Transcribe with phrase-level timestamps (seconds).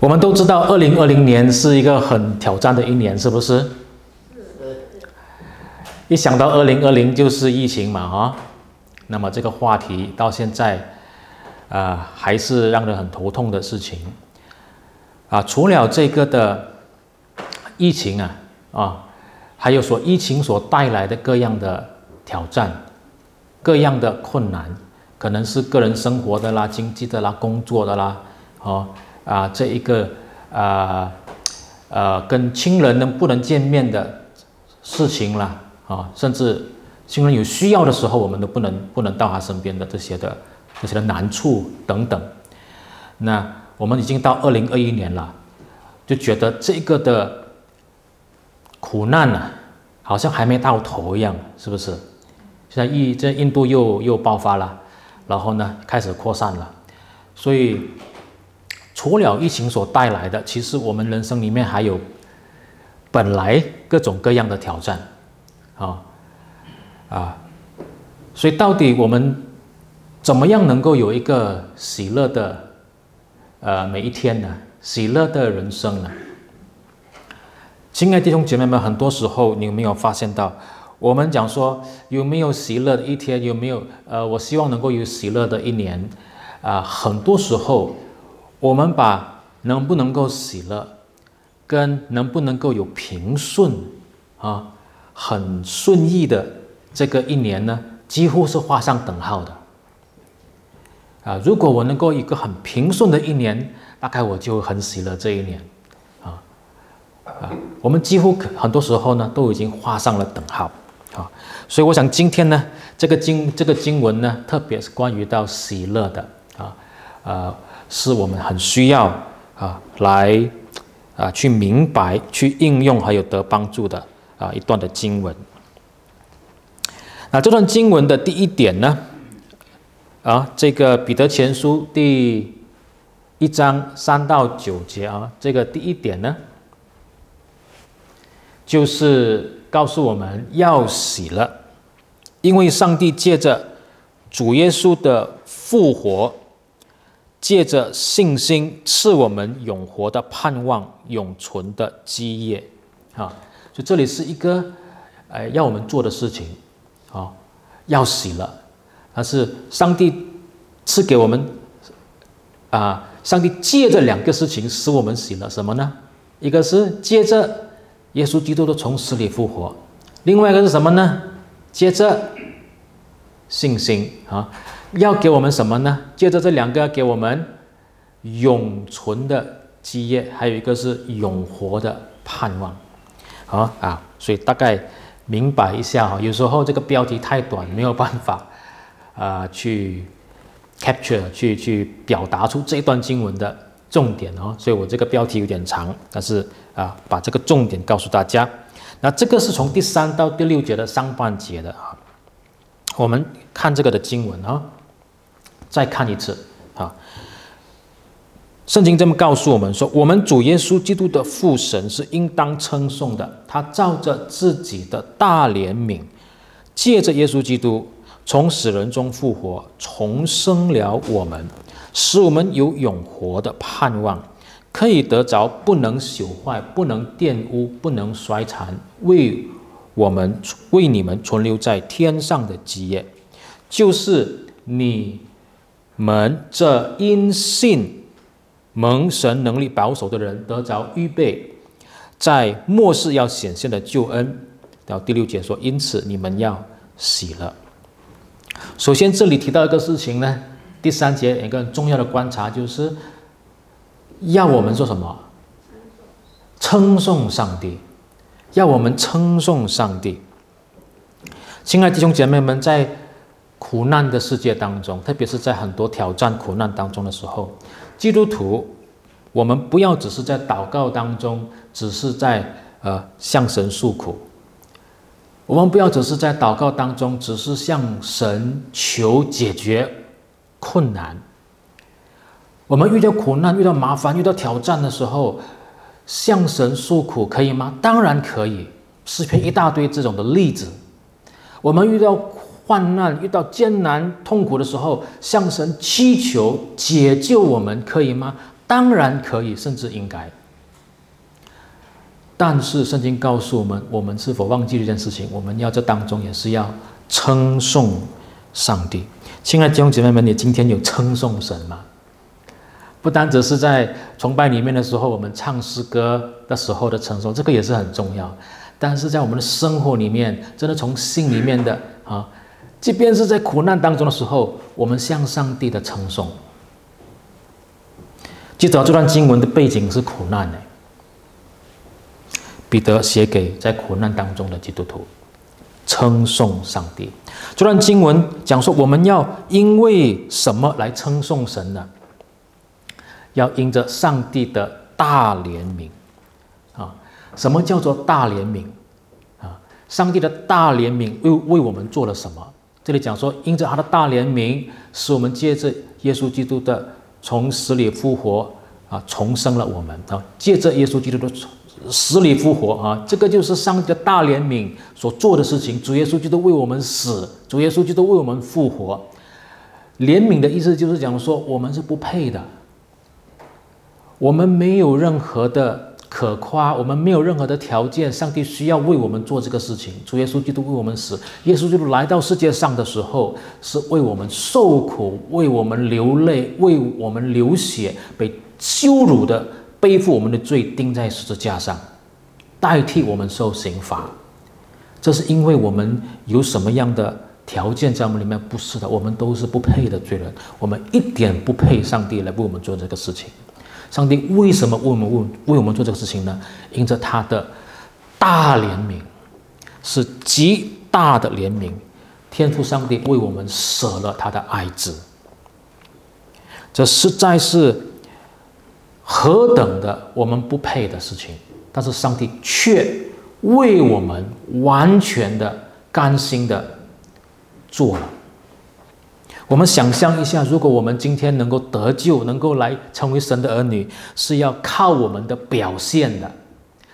[0.00, 3.62] 我们都知道，二零二零年是一个很挑战的一年，是不是？
[6.08, 8.36] 一想到二零二零就是疫情嘛，哈，
[9.08, 10.82] 那么这个话题到现在，
[11.68, 13.98] 啊、还是让人很头痛的事情。
[15.28, 16.68] 啊，除了这个的
[17.76, 18.36] 疫情啊，
[18.72, 19.04] 啊，
[19.58, 21.86] 还有说疫情所带来的各样的
[22.24, 22.72] 挑战，
[23.62, 24.74] 各样的困难，
[25.18, 28.16] 可能是个人生活的啦、经济的啦、工作的啦，
[28.62, 28.78] 哦。
[28.78, 30.08] 啊，啊这一个
[30.52, 31.12] 啊，
[31.88, 34.22] 呃，跟亲人能不能见面的
[34.82, 36.66] 事情啦，啊，甚至
[37.06, 40.36] 亲人有需要的时候，我们都不能不能到他身边的这些的
[40.80, 42.20] 这些的难处等等。
[43.18, 43.46] 那
[43.76, 45.32] 我们已经到二零二一年了，
[46.06, 47.44] 就觉得这个的
[48.80, 49.50] 苦难呢、啊，
[50.02, 51.92] 好像还没到头一样，是不是？
[52.68, 54.78] 现在印这印度又又爆发了，
[55.26, 56.68] 然后呢，开始扩散了，
[57.34, 57.90] 所以。
[59.00, 61.98] 除了疫情所带来的，其实我们人生里面还有
[63.10, 65.08] 本来各种各样的挑战，
[65.78, 66.02] 啊
[67.08, 67.38] 啊，
[68.34, 69.42] 所以到底我们
[70.20, 72.72] 怎么样能够有一个喜乐的
[73.60, 74.54] 呃每一天呢？
[74.82, 76.10] 喜乐的人生呢？
[77.94, 80.52] 亲爱的弟兄姐妹们，很多时候你有没有发现到，
[80.98, 83.42] 我们讲说有没有喜乐的一天？
[83.42, 86.06] 有没有呃，我希望能够有喜乐的一年
[86.60, 87.96] 啊，很多时候。
[88.60, 90.86] 我们把能不能够喜乐，
[91.66, 93.72] 跟能不能够有平顺
[94.38, 94.72] 啊，
[95.14, 96.46] 很顺意的
[96.92, 99.56] 这个一年呢，几乎是画上等号的。
[101.24, 105.60] 啊，如果我能够一个很平顺的一年，大概我就很喜乐这一年。
[106.22, 106.42] 啊
[107.24, 107.50] 啊，
[107.80, 110.70] 我们几乎很多时候呢，都已经画上了等号。
[111.14, 111.30] 啊，
[111.66, 112.62] 所以我想今天呢，
[112.98, 116.76] 这个经这个经文呢，特别是关于到喜乐的啊，
[117.22, 117.56] 呃。
[117.92, 119.06] 是我们很需要
[119.58, 120.48] 啊，来
[121.16, 124.06] 啊去明白、去应用，还有得帮助的
[124.38, 125.34] 啊一段的经文。
[127.32, 128.96] 那这段经文的第一点呢，
[130.22, 132.56] 啊，这个彼得前书第
[133.38, 136.36] 一章三到九节啊，这个第一点呢，
[138.64, 141.50] 就是告诉我们要喜了，
[142.40, 143.68] 因为上帝借着
[144.30, 146.32] 主耶稣的复活。
[147.40, 152.62] 借着信心赐我们永活的盼望，永存的基业，
[153.14, 153.32] 啊，
[153.72, 154.62] 所以这里是一个，
[155.28, 156.46] 呃，要我们做的事情，
[157.10, 157.32] 啊，
[157.86, 158.48] 要喜乐，
[159.14, 160.26] 但是上帝
[160.84, 161.48] 赐给我们，
[162.68, 165.92] 啊，上帝借着两个事情使我们喜乐，什么呢？
[166.40, 167.70] 一个是借着
[168.12, 169.74] 耶稣基督的从死里复活，
[170.24, 171.22] 另外一个是什么呢？
[171.72, 172.32] 借着
[173.48, 174.50] 信心，啊。
[174.92, 175.98] 要给我们什么呢？
[176.16, 177.46] 借着这两个，给我们
[178.22, 182.76] 永存的基业，还有一个是永活的盼望。
[183.46, 184.78] 好啊，所以大概
[185.26, 186.20] 明白一下哈。
[186.20, 188.44] 有时候这个标题太短，没有办法
[189.14, 190.04] 啊、去
[190.80, 193.56] capture 去去表达出这一段经文的
[193.88, 194.54] 重点哦。
[194.58, 198.48] 所以我这个标题有点长，但是啊，把这个重点告诉大家。
[199.00, 201.96] 那这个是从第三到第六节的上半节的啊。
[202.96, 203.24] 我们
[203.54, 204.60] 看这个的经文啊。
[205.70, 206.36] 再看一次，
[206.74, 206.92] 啊，
[208.66, 213.42] 圣经这么告诉我们说，我们主耶稣基督的父神是应当称颂的。
[213.46, 216.00] 他照着自己的大怜悯，
[216.74, 217.86] 借着耶稣基督
[218.26, 221.46] 从死人中复活，重生了我们，
[221.92, 224.20] 使我们有永活的盼望，
[224.72, 229.46] 可以得着不能朽坏、不能玷污、不能衰残，为
[229.94, 233.06] 我们为你们存留在天上的基业，
[233.68, 235.20] 就是你。
[236.00, 238.04] 们这因信
[238.72, 241.54] 蒙神能力保守的人得着预备，
[242.16, 244.46] 在末世要显现的救恩。
[244.86, 246.64] 到第六节说，因此你们要
[246.96, 247.52] 喜乐。
[248.78, 250.42] 首先这里提到一个事情呢，
[250.80, 252.96] 第三节一个重要的观察就是，
[254.20, 255.18] 要我们做什么？
[256.58, 257.78] 称颂上帝，
[258.54, 260.20] 要我们称颂上帝。
[261.62, 262.88] 亲爱的弟兄姐妹们，在
[263.60, 267.52] 苦难的世界当中，特别是在很多挑战苦难当中的时候，
[267.98, 268.66] 基督徒，
[269.32, 274.18] 我们不要只是在祷告当中，只是在呃向神诉苦。
[275.44, 279.86] 我们不要只是在祷告当中，只是向神求解决
[280.58, 281.20] 困难。
[282.66, 285.38] 我们遇到苦难、遇到麻烦、遇到挑战的时候，
[286.06, 287.74] 向神诉苦可以吗？
[287.82, 288.66] 当然可以，
[289.04, 290.66] 诗篇一大堆这种的例子。
[291.60, 292.18] 我们遇到。
[292.70, 298.36] 患难遇到艰难痛苦的时候，向神祈求解救我们，可以吗？
[298.64, 300.30] 当然可以，甚至应该。
[302.36, 305.28] 但是圣经告诉我们，我们是否忘记这件事情？
[305.32, 306.72] 我们要这当中也是要
[307.08, 307.94] 称颂
[308.52, 309.04] 上帝。
[309.42, 311.80] 亲爱的弟兄姐妹们，你今天有称颂神吗？
[313.02, 318.32] 不单只是在崇拜里面的时候，我们唱诗歌的时候的称颂，这个也是很重要。
[318.78, 322.28] 但是在我们的生活里面，真的从心里面的啊，
[322.80, 326.30] 即便是在苦难当中的时候，我们向上帝的称颂。
[328.56, 330.58] 记得这段经文的背景是苦难呢。
[332.68, 335.06] 彼得写给在苦难当中的基督徒，
[335.86, 337.10] 称颂上帝。
[337.56, 341.88] 这段经文讲说，我们要因为什么来称颂神呢？
[343.34, 345.88] 要因着上帝的大怜悯
[346.76, 346.94] 啊！
[347.36, 348.64] 什么叫做大怜悯
[349.40, 349.58] 啊？
[349.88, 352.46] 上帝的大怜悯为为我们做了什么？
[352.90, 356.88] 这里讲说，因着他的大怜悯，使我们借着耶稣基督的
[357.22, 358.50] 从死里复活
[358.88, 360.20] 啊，重生了我们啊！
[360.36, 361.32] 借着耶稣基督的
[361.88, 365.80] 死里复活啊，这个就是上帝的大怜悯所做的事情。
[365.80, 369.00] 主耶稣基督为我们死，主耶稣基督为我们复活。
[370.00, 372.42] 怜悯的意思就是讲说，我们是不配的。
[374.18, 379.94] 我们没有任何的可夸，我们没有任何的条件，上帝需要为我们做这个事情。
[380.04, 389.46] 主耶稣基督为我们死，耶稣基督来到世界上的时候，是为我们受苦，为我们流泪，为我们流血，被羞辱的
[389.78, 391.78] 背负我们的罪，钉在十字架上，
[392.58, 394.10] 代替我们受刑罚。
[395.00, 397.16] 这是因为我们有什么样的
[397.46, 398.36] 条件在我们里面？
[398.48, 403.30] 不是的，我们都是不配的罪人，我们一点不配上帝来为我们做这个事情。
[403.90, 406.40] 上帝为什么为我们为为我们做这个事情呢？
[406.70, 407.46] 因着他的
[408.18, 409.00] 大怜悯，
[409.82, 411.72] 是极大的怜悯。
[412.30, 414.94] 天父上帝为我们舍了他的爱子，
[416.72, 417.88] 这实在是
[419.02, 421.34] 何等的我们不配的事情，
[421.72, 422.88] 但是上帝却
[423.40, 424.24] 为我们
[424.62, 425.52] 完全的
[425.90, 426.78] 甘心的
[427.68, 428.08] 做了。
[429.50, 436.30] 我们想象一下，如果我们今天能够得救，能够来成为神的儿女，是要靠我们的表现的，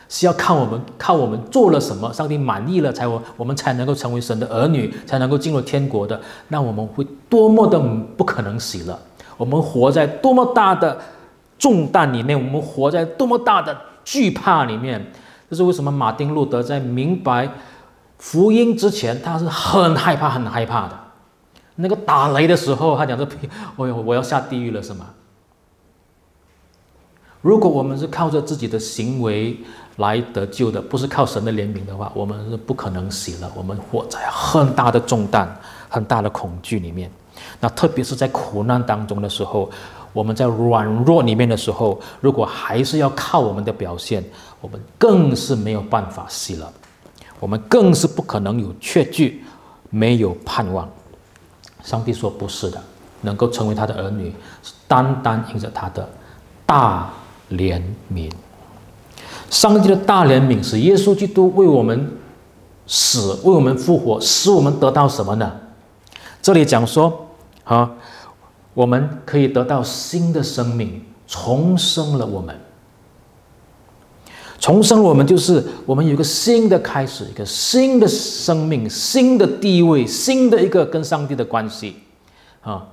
[0.08, 6.18] 是要靠我们靠我们做了什么，上帝满意了才我我们才能够成为神的儿女，才能够进入天国的。
[6.48, 7.78] 那我们会多么的
[8.16, 8.98] 不可能喜乐，
[9.36, 10.96] 我们活在多么大的
[11.58, 15.12] 重担里面，我们活在多么大的惧怕里面。
[15.50, 17.50] 这是为什么马丁路德在明白
[18.16, 21.00] 福音之前，他是很害怕、很害怕的。
[21.76, 23.28] 那个打雷的时候，他讲这，
[23.76, 25.06] 我我要下地狱了，是吗？
[27.42, 29.56] 如果我们是靠着自己的行为
[29.98, 33.48] 来得救的，不是靠神的怜悯的话，我们是不可能喜乐。
[33.54, 35.54] 我们活在很大的重担、
[35.88, 37.10] 很大的恐惧里面。
[37.60, 39.70] 那特别是在苦难当中的时候，
[40.12, 44.24] 我们在软弱里面的时候，如果还是要靠我们的表现，
[44.60, 46.72] 我们更是没有办法喜乐。
[47.38, 49.44] 我们更是不可能有确据，
[49.90, 50.88] 没有盼望。
[51.86, 52.82] 上帝说：“不是的，
[53.20, 56.08] 能够成为他的儿女，是单单因着他的
[56.66, 57.08] 大
[57.52, 57.80] 怜
[58.12, 58.28] 悯。
[59.48, 62.10] 上帝的大怜悯是耶稣基督为我们
[62.88, 65.52] 死，为我们复活，使我们得到什么呢？
[66.42, 67.28] 这里讲说
[67.62, 67.92] 啊，
[68.74, 72.58] 我们可以得到新的生命，重生了我们。
[74.66, 81.94] 重生我们就是我们有一个新的开始，一个新的生命，新的地位，新的一个跟上帝的关系，
[82.62, 82.84] 啊，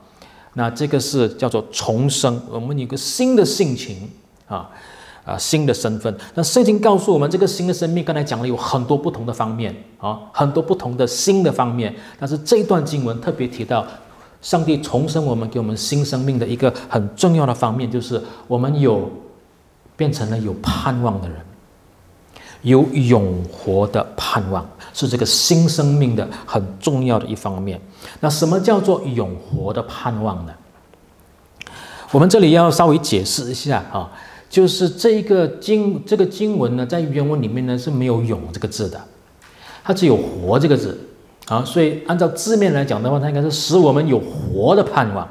[0.53, 2.39] 那这个是叫做重生。
[2.51, 4.07] 我们有个新的性情，
[4.47, 4.69] 啊，
[5.25, 6.15] 啊，新的身份。
[6.35, 11.91] 那圣经告诉我们，这个新的生命，刚才讲了有很多不同的方面，啊，很多不同的新的方面。
[12.19, 13.83] 但是这一段经文特别提到，
[14.43, 19.11] 上帝重生我们，给我们新生命的一个很重要的方面，就是我们有
[19.97, 21.37] 变成了有盼望的人。
[22.63, 27.79] 有永活的盼望，是这个新生命的很重要的一方面。
[28.19, 30.53] 那什么叫做永活的盼望呢？
[32.11, 34.09] 我们这里要稍微解释一下啊，
[34.49, 39.01] 就是这个经这个经文呢，在原文里面呢是没有“永”这个字的，
[39.83, 40.97] 它只有“活”这个字
[41.47, 41.65] 啊。
[41.65, 45.27] 所以按照字面来讲的话，它应该是使我们有活的盼望。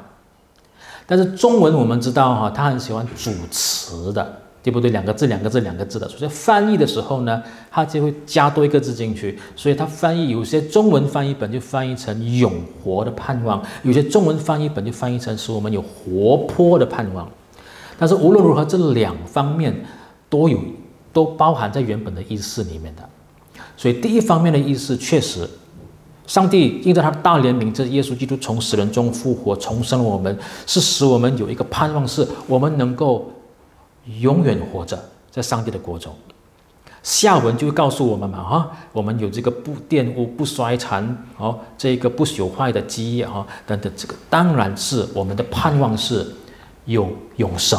[1.07, 4.39] 但是中文我们知道哈，它很喜欢主词的。
[4.63, 4.89] 对不对？
[4.91, 6.07] 两个字，两个字，两个字的。
[6.07, 9.37] 所以翻译的时候呢，它就会加多一个字进去。
[9.57, 17.29] 所以它翻译有些中文翻译本就翻译成“永活的盼望”，有些中文翻译本就翻译成“使我们有活泼的盼望”。
[17.99, 19.75] 但是无论如何，这两方面
[20.29, 20.57] 都有，
[21.11, 23.03] 都包含在原本的意思里面的。
[23.75, 25.45] 所以第一方面的意思确实，
[26.25, 33.29] 上帝因着他的大怜悯，这耶稣基督从死人中复活，重生了我们，是使我们有一个盼望，是我们能够。
[34.19, 34.97] 永远活着
[35.31, 36.13] 在上帝的国中。
[37.01, 41.05] 下文就会告诉我们嘛，哈，我们有这个不玷污、不衰残，
[41.37, 46.25] 哦，这个不朽坏的基业，哈，等等，这个当然是我们的盼望是
[46.85, 47.77] 有永生、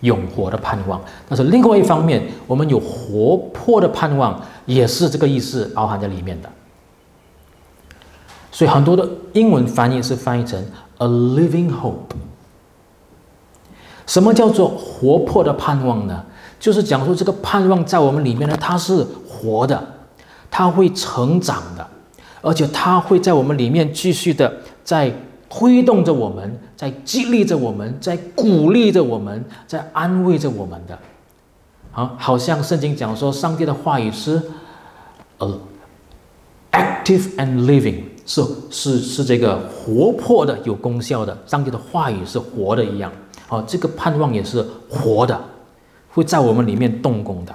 [0.00, 1.00] 永活的盼望。
[1.26, 6.50] 但是另外一方面，我们有活泼的盼望，也是这个意思包含在里面的。
[8.52, 10.62] 所以很多的英文翻译是翻译成
[10.98, 12.14] “a living hope”。
[14.06, 16.24] 什么叫做活泼的盼望呢？
[16.60, 19.82] 就是讲说，这个盼望在我们里面呢，它是活的，
[20.50, 21.86] 它会成长的，
[22.40, 25.12] 而且它会在我们里面继续的在
[25.50, 30.98] 推动着我们，在激励着我们，在鼓励着我们，在安慰着我们的。
[31.92, 34.42] 啊，好像圣经讲说，上帝的话语是
[35.38, 35.60] 呃
[36.72, 41.36] active and living，是是是这个活泼的、有功效的。
[41.46, 43.12] 上帝的话语是活的一样，
[43.48, 45.38] 啊，这个盼望也是活的。
[46.12, 47.52] 会在我们里面动工的，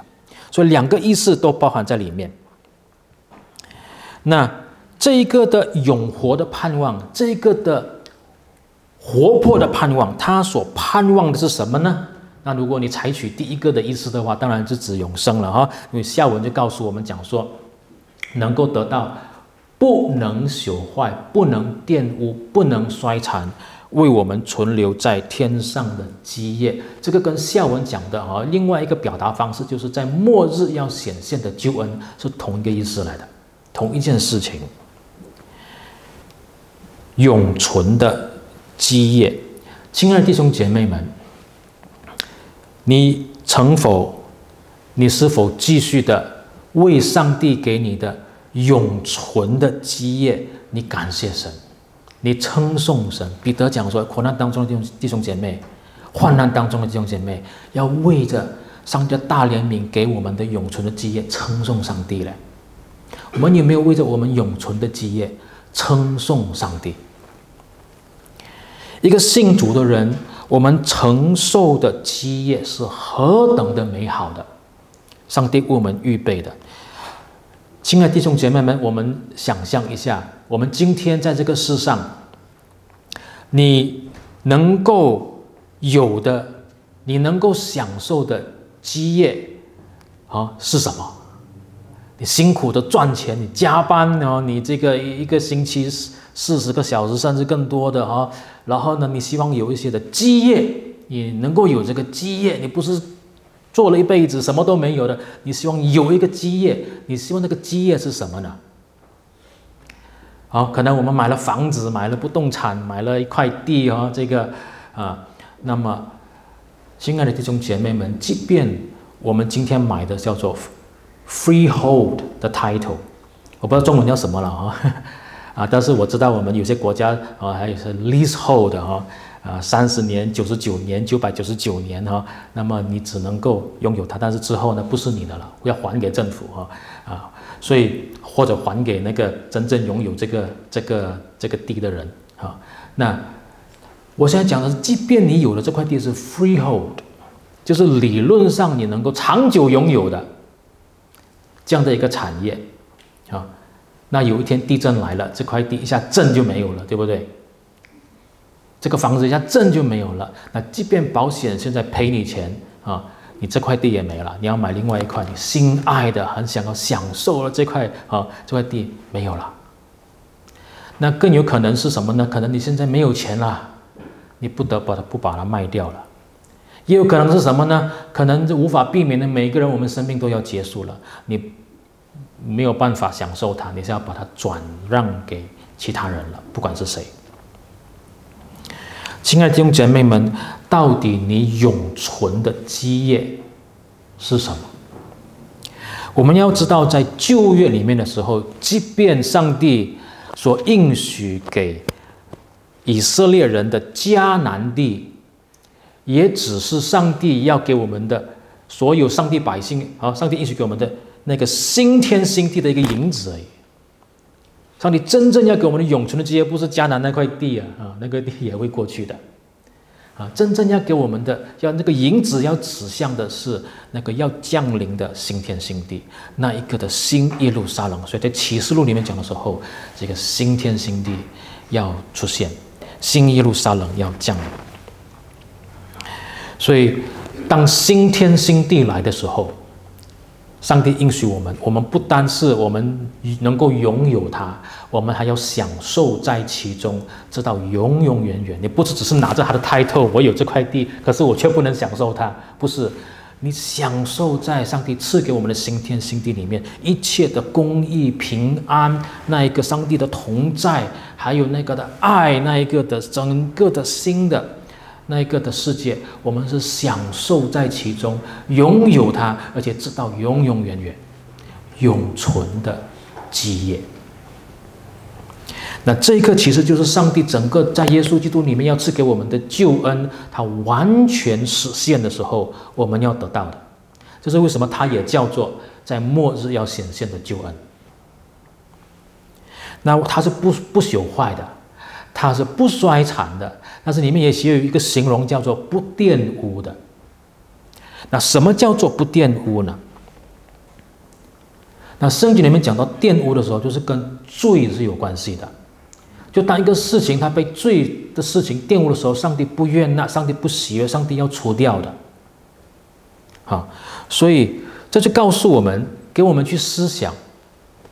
[0.52, 2.30] 所以两个意思都包含在里面。
[4.24, 4.52] 那
[5.00, 8.02] 这一个的永活的盼望，这一个的
[9.00, 12.06] 活泼的盼望，他所盼望的是什么呢？
[12.44, 15.70] 那如果你采取第一个的意思的话，当然是指永生了哈。
[15.94, 17.48] 因为下文就告诉我们讲说，
[18.34, 19.18] 能够得到
[19.78, 23.50] 不能朽坏、不能玷污、不能衰残。
[23.92, 33.28] 为我们存留在天上的基业，这个跟下文讲的啊，另外一个表达方式，就是在末日要显现的救恩是同一个意思来的，
[33.74, 34.62] 同一件事情。
[37.16, 38.30] 永存的
[38.78, 39.38] 基业，
[39.92, 41.06] 亲爱的弟兄姐妹们，
[42.84, 44.24] 你曾否，
[44.94, 48.18] 你是否继续的为上帝给你的
[48.54, 51.52] 永存的基业，你感谢神？
[52.22, 55.62] 你称颂神，彼得讲说：苦难当中的弟兄弟兄姐妹，
[56.12, 58.46] 患难当中的弟兄姐妹，要为着
[58.86, 62.34] 上帝大怜悯给我们的永存的基业称颂上帝嘞。
[63.34, 65.34] 我们有没有为着我们永存的基业
[65.72, 66.94] 称颂上帝？
[69.02, 70.14] 一个信主的人，
[70.50, 74.46] 我们承受的基业是何等的美好的，
[75.30, 76.54] 上帝为我们预备的。
[77.90, 81.98] 亲爱的弟兄姐妹们，我们想象一下，我们今天在这个世上，
[83.50, 84.12] 你
[84.44, 85.44] 能够
[85.80, 86.48] 有的，
[87.06, 88.46] 你能够享受的
[88.80, 89.50] 基业
[90.28, 91.14] 啊是什么？
[92.20, 95.90] 你辛苦的赚钱，你加班哦，你这个一个星期
[96.36, 98.30] 四十个小时甚至更多的啊，
[98.66, 100.64] 然后呢，你希望有一些的基业，
[101.08, 103.02] 你能够有这个基业，你不是。
[103.72, 108.56] 做了一辈子什么都没有的，你希望有一个基业，你希望那个基业是什么呢？
[110.48, 114.50] 好，可能我们买了房子，买了不动产，买了一块地啊，这个
[114.96, 115.28] 啊，
[115.62, 116.08] 那么，
[116.98, 118.68] 亲爱的弟兄姐妹们，即便
[119.22, 120.58] 我们今天买的叫做
[121.30, 122.98] freehold 的 title，
[123.60, 124.76] 我不知道中文叫什么了啊，
[125.54, 129.06] 啊，但是我知道我们有些国家啊，还有是 leasehold 哈。
[129.42, 136.70] 啊，三十年、九十九年、九百九十九年哈，那么你只能够拥有它，但是之后呢，不是你的了，要还给政府哈
[137.06, 137.32] 啊，
[137.62, 142.06] 所以或者还给那个真正拥有这个这个这个地的人
[142.38, 142.60] 啊。
[142.96, 143.18] 那
[144.18, 146.90] 我现在讲的是，即便你有了这块地是 freehold，
[147.64, 150.26] 就是理论上你能够长久拥有的
[151.66, 152.60] 这样的一个产业
[153.30, 153.48] 啊，
[154.10, 157.26] 那有一天地震来了，这块地一下震就没有了，对不对？
[158.82, 162.50] 这个房子一下证就没有了，那即便保险现在赔你钱
[162.84, 163.04] 啊，
[163.40, 169.54] 你这块地也没了，你要买另外一块你心爱的、很想要享受的这块啊，这块地没有了。
[170.98, 172.28] 那更有可能是什么呢？
[172.30, 173.70] 可能你现在没有钱了，
[174.40, 176.04] 你不得把它不把它卖掉了。
[176.86, 177.92] 也有可能是什么呢？
[178.12, 181.52] 可能这无法避免的，每一个人我们生命都要结束了，你
[182.46, 185.46] 没有办法享受它，你是要把它转让给
[185.78, 187.04] 其他人了，不管是谁。
[189.30, 190.34] 亲爱的弟兄姐妹们，
[190.68, 193.38] 到底你永存的基业
[194.18, 194.58] 是什么？
[196.16, 199.96] 我们要知道，在旧约里面的时候，即便上帝
[200.36, 201.80] 所应许给
[202.86, 205.12] 以色列人的迦南地，
[206.06, 208.30] 也只是上帝要给我们的
[208.68, 210.92] 所有上帝百姓啊，上帝应许给我们的
[211.26, 213.44] 那个新天新地的一个影子而已。
[214.80, 219.14] 上帝真正要给我们的永存的基业，不是迦南那块地啊，啊，那个地也会过去的，
[220.18, 226.02] 啊，真正要给我们的，要那个影子要指向的是那个要降临的新天新地，
[226.38, 228.08] 那一个的新耶路撒冷。
[228.08, 229.62] 所以在启示录里面讲的时候，
[229.98, 231.12] 这个新天新地
[231.72, 232.50] 要出现，
[233.02, 234.44] 新耶路撒冷要降临。
[236.58, 237.00] 所以
[237.50, 239.52] 当新天新地来的时候，
[240.62, 243.10] 上帝应许我们，我们不单是我们
[243.42, 244.58] 能够拥有它，
[244.92, 247.02] 我们还要享受在其中，
[247.32, 248.58] 直到永永远远。
[248.62, 252.92] 你不是只是拿着他的 title，我有这块地，可是我却不能享受它，不是。
[253.42, 260.86] 你享受在上帝赐给我们的新天新地里面一切的公义、平安，那一个上帝的同在，
[261.16, 264.46] 还有那个的爱，那一个的整个的新的
[265.12, 270.96] 那一个的世界，我们是享受在其中，拥有它，而且知道永永远远、
[271.80, 272.84] 永存的
[273.32, 273.82] 基业。
[275.84, 283.58] 那这一刻其实就是上帝整个在耶稣基督里面要赐给我们的救恩，它完全实现的时候，我们要得到的，
[284.22, 287.56] 这是为什么它也叫做在末日要显现的救恩。
[289.82, 291.48] 那它是不不朽坏的，
[292.14, 293.59] 它是不衰残的，
[293.90, 296.76] 但是里面也写有一个形容叫做不玷污的。
[298.12, 299.80] 那什么叫做不玷污呢？
[301.98, 305.52] 那圣经里面讲到玷污的时候，就是跟罪是有关系的。
[306.32, 311.92] 就当一个事情它被罪的事情玷污的时候，上帝不悦纳，上帝不喜悦，上帝要除掉的。
[313.44, 313.68] 好，
[314.08, 317.12] 所以这就告诉我们，给我们去思想，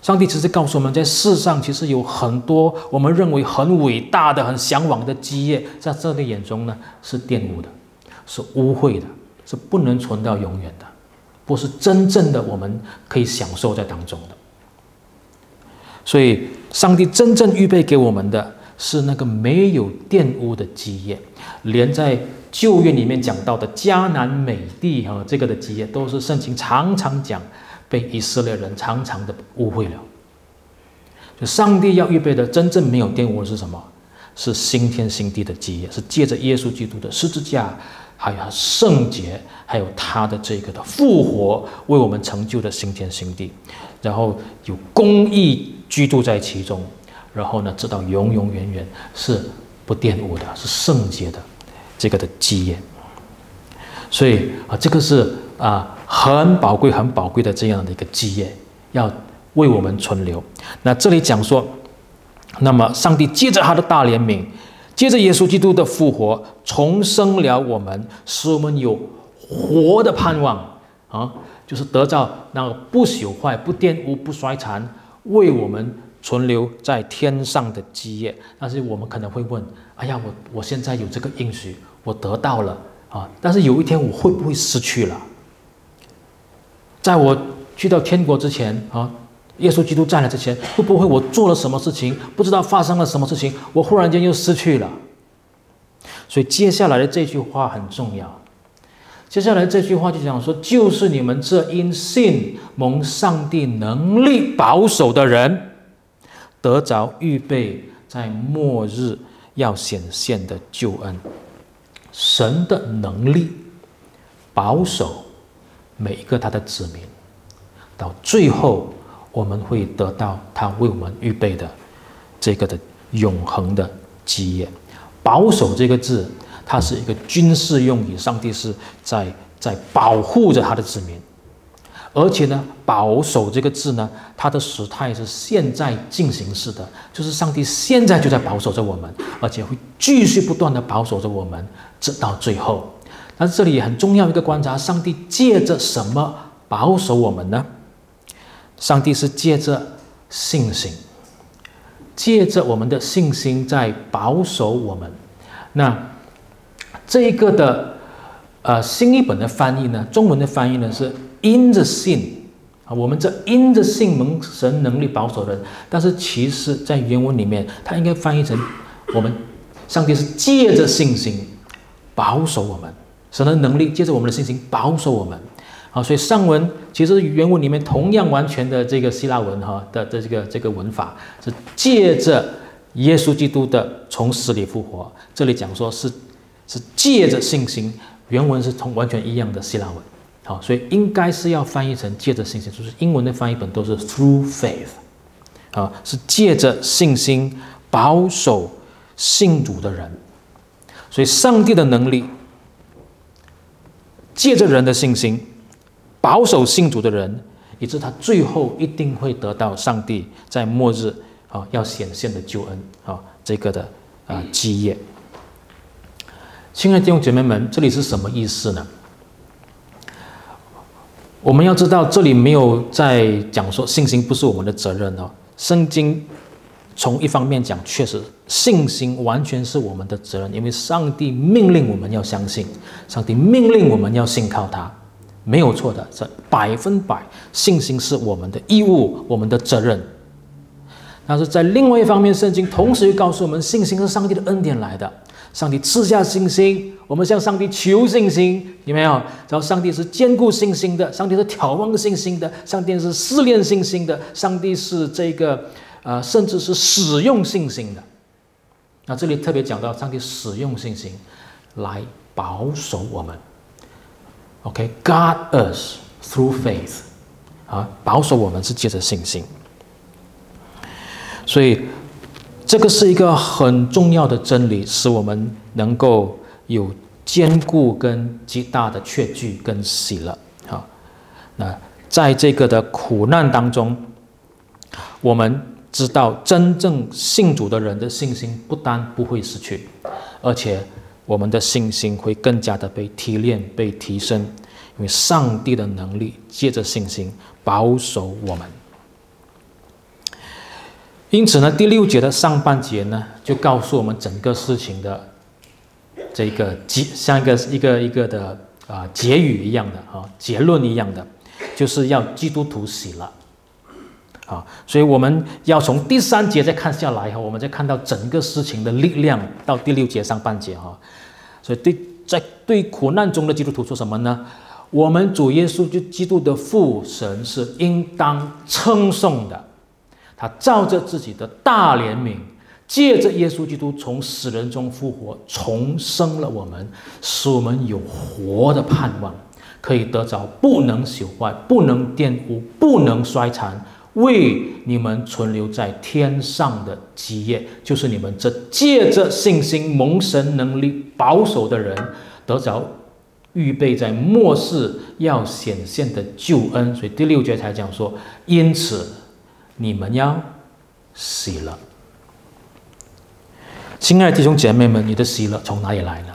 [0.07, 7.67] 上帝其实告诉我们在世上其实有很多我们认为很伟大的、很向往的基业，在这里眼中呢是玷污的，
[8.25, 9.05] 是污秽的，
[9.45, 10.85] 是不能存到永远的，
[11.45, 14.37] 不是真正的我们可以享受在当中的。
[16.05, 21.19] 所以，上帝真正预备给我们的是那个没有玷污的基业，
[21.63, 22.17] 连在
[22.49, 27.41] 旧约里面讲到的迦南美地和，这个的基业都是圣经常常讲，
[27.89, 29.99] 被以色列人常常的误会了。
[31.39, 33.83] 就上帝要预备的真正没有玷污的是什么？
[34.35, 37.75] 是新天新地的基业，是借着耶稣基督的十字架，
[38.15, 43.51] 还有他圣洁，还有他的这个的复活，为我们成就的新天新地，
[44.01, 45.73] 然后有公义。
[45.89, 46.83] 居住在其中，
[47.33, 48.85] 然后呢，直到永永远远
[49.15, 49.41] 是
[49.85, 51.39] 不玷污的，是圣洁的，
[51.97, 52.77] 这个的基业。
[54.11, 58.51] 所以啊，这个是啊很宝贵、很宝贵的这样的一个基业，
[58.93, 59.11] 要
[59.55, 60.41] 为我们存留。
[60.83, 61.67] 那这里讲说，
[62.59, 64.45] 那么上帝借着他的大怜悯，
[64.95, 68.97] 借着耶稣基督的复活，重生了我们，使我们有
[69.37, 71.33] 活的盼望啊，
[71.67, 74.87] 就是得到那个不朽坏、不玷污、不衰残。
[75.25, 79.61] 为我们存留在天上的基业，但是我们可能会问：
[79.97, 82.77] 哎呀，我我现在有这个应许，我得到了
[83.09, 85.17] 啊，但是有一天我会不会失去了？
[87.07, 87.37] 在我
[87.77, 89.09] 去到天国之前啊，
[89.59, 94.91] 耶稣基督在来之前，会不会我做了什么事情，不知道发生了什么事情，我忽然间又失去了？
[96.27, 98.41] 所以接下来的这句话很重要。
[99.29, 105.69] 接下来这句话就讲说，就是你们这因信蒙上帝能力保守的人，
[106.59, 109.17] 得着预备在末日
[109.55, 111.17] 要显现的救恩。
[112.11, 113.49] 神的能力
[114.53, 115.23] 保守
[115.97, 117.01] 每一个他的子民，
[117.97, 118.93] 到最后
[119.31, 121.69] 我们会得到他为我们预备的
[122.39, 122.79] 这个的
[123.11, 123.89] 永恒的
[124.25, 124.69] 基业。
[125.21, 126.29] 保守这个字。
[126.69, 129.25] 它是一个军事用语，上帝是在
[129.57, 131.17] 在保护着他的子民，
[132.11, 141.65] 而且呢，保守这个字呢，它的时态是现在进行式的，就是上帝现在就在保守着我们，而且会继续不断的保守着我们，
[142.01, 142.93] 直到最后。
[143.37, 146.35] 但是这里很重要一个观察，上帝借着什么
[146.67, 147.65] 保守我们呢？
[148.77, 149.81] 上帝是借着
[150.29, 150.91] 信心，
[152.15, 155.11] 借着我们的信心在保守我们。
[155.73, 156.11] 那。
[157.09, 157.93] 这一个的，
[158.63, 161.05] 呃，新译本的翻译呢，中文的翻译呢是
[161.41, 162.45] in the 信
[162.83, 168.59] 啊，我们这 in the 信蒙神能力保守的人，但是其实在原文里面，它应该翻译成
[169.15, 169.31] 我们
[169.87, 171.47] 上帝是借着信心
[172.13, 172.93] 保守我们，
[173.31, 175.39] 神的能力借着我们的信心保守我们，
[175.91, 182.45] 好，所以上文其实原文里面同样完全的这个希腊文哈的的这个这个文法是借着
[182.93, 186.11] 耶稣基督的从死里复活，这里讲说是。
[186.69, 187.93] 是借着信心，
[188.27, 189.95] 原文是同完全一样的希腊文，
[190.43, 194.89] 好，所以应该是要翻译成借着信心，就是英文的翻译本都是 through faith，
[195.71, 197.57] 啊，是借着信心
[197.89, 198.69] 保守
[199.15, 200.11] 信主的人，
[201.09, 202.25] 所以上帝的能力
[204.37, 205.37] 借着人的信心
[206.21, 207.43] 保守信主的人，
[207.79, 211.13] 以致他最后一定会得到上帝在末日
[211.49, 213.89] 啊要显现的救恩啊这个的
[214.27, 214.95] 啊基业。
[216.71, 218.85] 亲爱的弟兄姐妹们，这里是什么意思呢？
[221.41, 225.31] 我们要知道，这里没有在讲说信心不是我们的责任哦。
[225.55, 226.23] 圣经
[226.97, 232.65] 从一方面讲，确实信心完全是我们的责任，因为上帝命令我们要相信，
[233.07, 234.91] 上帝命令我们要信靠他，
[235.43, 240.01] 没有错的，这百分百信心是我们的义务，我们的责任。
[241.27, 245.11] 但是在另外一方面，圣经同时又告诉我们，信心是上帝的恩典来的。
[245.53, 249.11] 上帝赐下信心，我们向上帝求信心，有没有？
[249.49, 255.65] 然后上帝是坚固信心的，上帝是挑旺信心的，上帝是试炼信心的，上帝是这个，
[256.07, 258.01] 呃，甚至是使用信心的。
[259.07, 261.11] 那这里特别讲到，上帝使用信心
[261.75, 262.01] 来
[262.33, 263.37] 保守我们。
[264.63, 267.01] OK，guard us through faith，
[267.67, 269.43] 啊，保守我们是借着信心，
[271.45, 271.85] 所以。
[272.65, 276.93] 这个是一个很重要的真理，使我们能够有
[277.23, 280.37] 坚固跟极大的确据跟喜乐。
[280.67, 280.85] 好，
[281.55, 281.73] 那
[282.09, 283.95] 在这个的苦难当中，
[285.21, 289.87] 我们知道真正信主的人的信心不但不会失去，
[290.41, 290.79] 而且
[291.25, 297.31] 我们的信心会更加的被提炼、被提升，因为上帝的能力借着信心
[297.63, 298.67] 保守我们。
[301.29, 305.29] 因此呢，第六节的上半节呢，就告诉我们整个事情的
[306.33, 311.27] 这个结，像一个一个一个的啊、结语一样的啊结论一样的，
[311.75, 313.29] 就是要基督徒死了
[314.47, 314.65] 啊。
[314.87, 320.97] 所以我们要从第三节再看下来哈，我们再看到整个事情的力量到第六节上半节哈。
[321.61, 324.45] 所以对在对苦难中的基督徒说什么呢？
[324.89, 329.65] 我们主耶稣就基督的父神是应当称颂的。
[330.37, 332.35] 他照着自己的大怜悯，
[332.87, 336.87] 借着耶稣基督从死人中复活，重生了我们，
[337.21, 339.33] 使我们有活的盼望，
[339.81, 343.83] 可以得着不能朽坏、不能玷污、不能衰残，
[344.17, 351.97] 为你们存留在天上的基业，就是你们这借着信心蒙神能力保守的人，
[352.45, 352.85] 得着
[353.53, 356.95] 预备在末世要显现的救恩。
[356.95, 358.13] 所以第六节才讲说，
[358.45, 359.13] 因此。
[359.79, 360.41] 你们要
[361.13, 361.77] 喜乐，
[363.99, 366.29] 亲爱的弟兄姐妹们，你的喜乐从哪里来呢？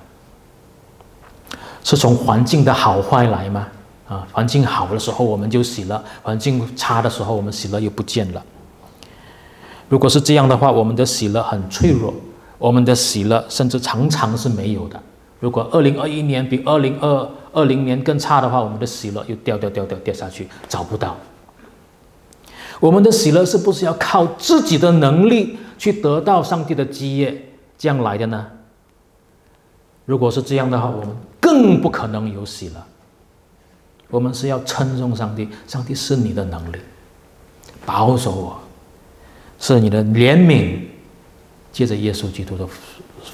[1.82, 3.66] 是从环境的好坏来吗？
[4.12, 8.42] 啊，环境好的时候我们就喜乐，环境差的时候我们喜乐又不见了。
[9.88, 12.12] 如果是这样的话，我们的喜乐很脆弱，
[12.58, 15.00] 我们的喜乐甚至常常是没有的。
[15.40, 21.16] 如果二零二一年比二零二二零年更差的话，我们的喜乐又掉掉掉掉掉下去，找不到。
[22.80, 27.48] 我们的喜乐是不是要靠自己的能力去得到上帝的基业
[27.78, 28.46] 这样来的呢？
[30.04, 31.08] 如果是这样的话，我们
[31.40, 32.74] 更不可能有喜乐。
[34.12, 36.76] 我们是要称颂上帝，上帝是你的能力，
[37.86, 38.60] 保守我，
[39.58, 40.80] 是你的怜悯，
[41.72, 42.68] 借着耶稣基督的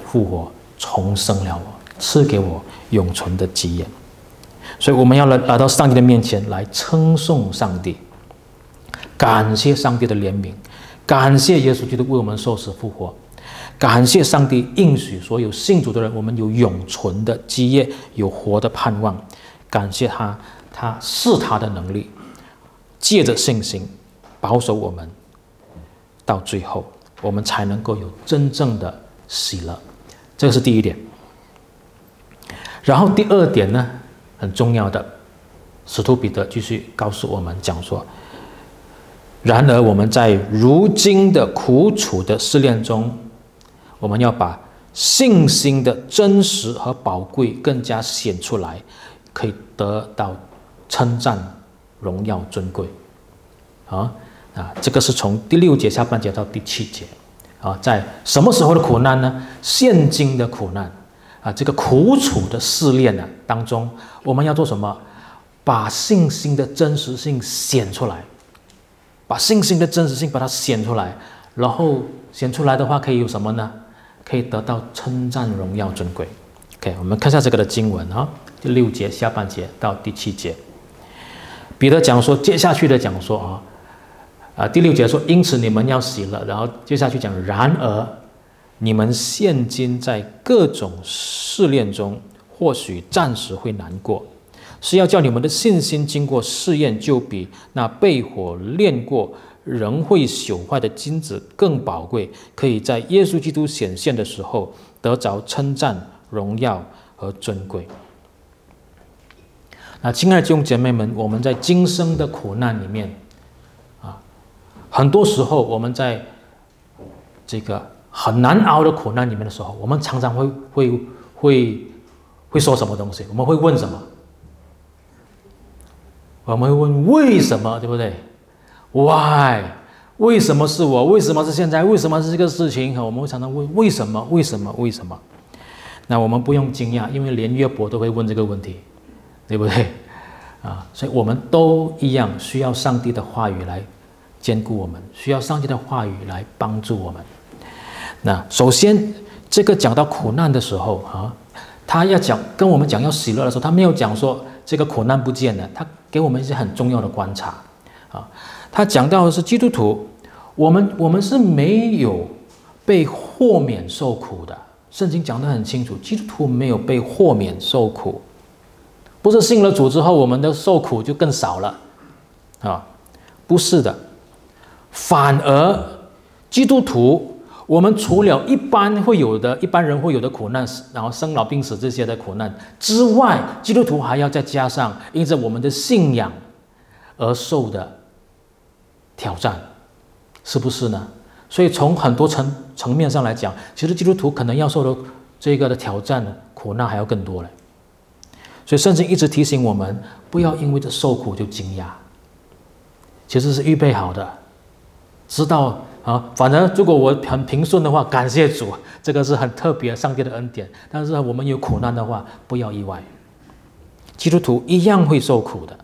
[0.07, 1.63] 复活重生了我，
[1.99, 3.85] 赐给我永存的基业。
[4.79, 7.97] 所以我们要来来到上帝的面前来称颂上帝。
[9.17, 10.53] 感谢上帝的怜悯，
[11.05, 13.13] 感谢耶稣基督为我们受死复活，
[13.77, 19.21] 感谢上帝应许所有信主的人，我们有永存的基业，有活的盼望。
[19.69, 20.39] 感谢他，
[20.81, 22.09] 他是他的能力，
[23.01, 23.85] 借着信心
[24.41, 25.11] 保守我们，
[26.25, 26.89] 到最后
[27.21, 29.77] 我们才能够有真正的喜乐。
[30.37, 30.97] 这个是第一点。
[32.85, 33.91] 然后第二点呢，
[34.39, 35.05] 很重要的，
[35.85, 38.07] 使徒彼得继续告诉我们讲说。
[39.43, 43.19] 然而，我们在如今的苦楚的试炼中，
[43.99, 44.57] 我们要把
[44.93, 48.81] 信心的真实和宝贵更加显出来，
[49.33, 50.37] 可以得到
[50.89, 51.39] 称赞、
[52.01, 52.89] 荣耀、尊贵。
[53.89, 54.13] 啊
[54.55, 57.05] 啊，这个是从第六节下半节到第七节。
[57.61, 59.47] 啊，在什么时候的苦难呢？
[59.63, 60.91] 现今的苦难
[61.41, 63.91] 啊，这个苦楚的试炼呢当中，
[64.23, 64.97] 我们要做什么？
[65.65, 68.23] 把信心的真实性显出来。
[69.27, 71.17] 把信心的真实性把它显出来，
[71.55, 73.71] 然后显出来的话可以有什么呢？
[74.25, 76.29] 可以得到称赞、荣耀、尊贵。
[76.79, 78.29] OK，我们看一下这个的经文啊，
[78.61, 80.55] 第六节下半节到第七节。
[81.79, 83.63] 彼得讲说，接下去的讲说啊，
[84.57, 88.07] 啊第六节说，因此你们要洗了，然后接下去讲，然而
[88.79, 94.25] 你们现今在各种试炼中，或许暂时会难过。
[94.81, 99.33] 是要叫你们的信心经过试验，就比那被火炼过
[99.65, 106.85] 仍会朽坏的金子更宝贵，可以在耶稣基督显现的时候得着称赞、荣耀
[107.17, 107.87] 和尊贵。
[110.01, 113.13] 那亲爱的弟兄姐妹们，我们在今生的苦难里面，
[114.01, 114.21] 啊，
[114.91, 116.25] 很多时候我们在
[117.47, 121.01] 这个很难熬的苦难里面的时候，我们常常会会
[121.35, 121.87] 会
[122.49, 123.25] 会说什么东西？
[123.29, 124.01] 我们会问什么？
[126.45, 128.15] 我们会问为什么，对不对
[128.93, 129.63] ？Why？
[130.19, 131.07] 为什么是我？
[131.07, 131.85] 为什么是现在？
[131.85, 133.01] 为什么是这个事情？
[133.05, 134.27] 我们会常常问为什么？
[134.31, 134.73] 为什么？
[134.79, 135.19] 为什么？
[136.07, 138.77] 那我们不用惊讶，因为连约伯都会问这个问题，
[139.49, 139.87] 对不对？
[140.63, 143.83] 啊，所以我们都一样需要上帝的话语来
[144.41, 147.23] 兼顾我们，需要上帝的话语来帮助我们。
[148.23, 149.15] 那首先，
[149.49, 151.33] 这个讲到苦难的时候啊，
[151.87, 157.55] 他要讲跟我们讲要喜乐的时候，他没有讲说这个苦难不见了，他给我们一些很重要的观察
[158.11, 158.29] 啊。
[158.71, 160.07] 他讲到的是基督徒，
[160.57, 162.29] 我们我们是没有
[162.85, 164.59] 被豁免受苦的。
[164.91, 168.21] 圣经讲得很清楚，基督徒没有被豁免受苦，
[169.21, 171.75] 不是信了主之后，我们的受苦就更少了，
[172.61, 172.87] 啊，
[173.47, 173.95] 不是的，
[174.91, 175.79] 反而
[176.49, 186.33] 基督徒，我们除了一般会有的一般人会有的苦难，然后生老病死这些的苦难之外，基督徒还要再加上因着我们的信仰
[187.17, 187.99] 而受的
[189.17, 189.61] 挑战，
[190.45, 191.07] 是不是呢？
[191.51, 195.01] 所以从很多层层面上来讲，其实基督徒可能要受的
[195.41, 197.49] 这个的挑战，苦难还要更多嘞。
[198.69, 199.99] 所以圣经一直提醒我们，
[200.31, 201.85] 不要因为这受苦就惊讶，
[203.27, 204.31] 其实是预备好的，
[205.27, 206.31] 知道啊。
[206.37, 210.69] 反正如果我很平顺的话，感谢主，这个是很特别上帝的恩典。
[210.93, 213.03] 但是我们有苦难的话，不要意外，
[214.19, 215.75] 基督徒一样会受苦的。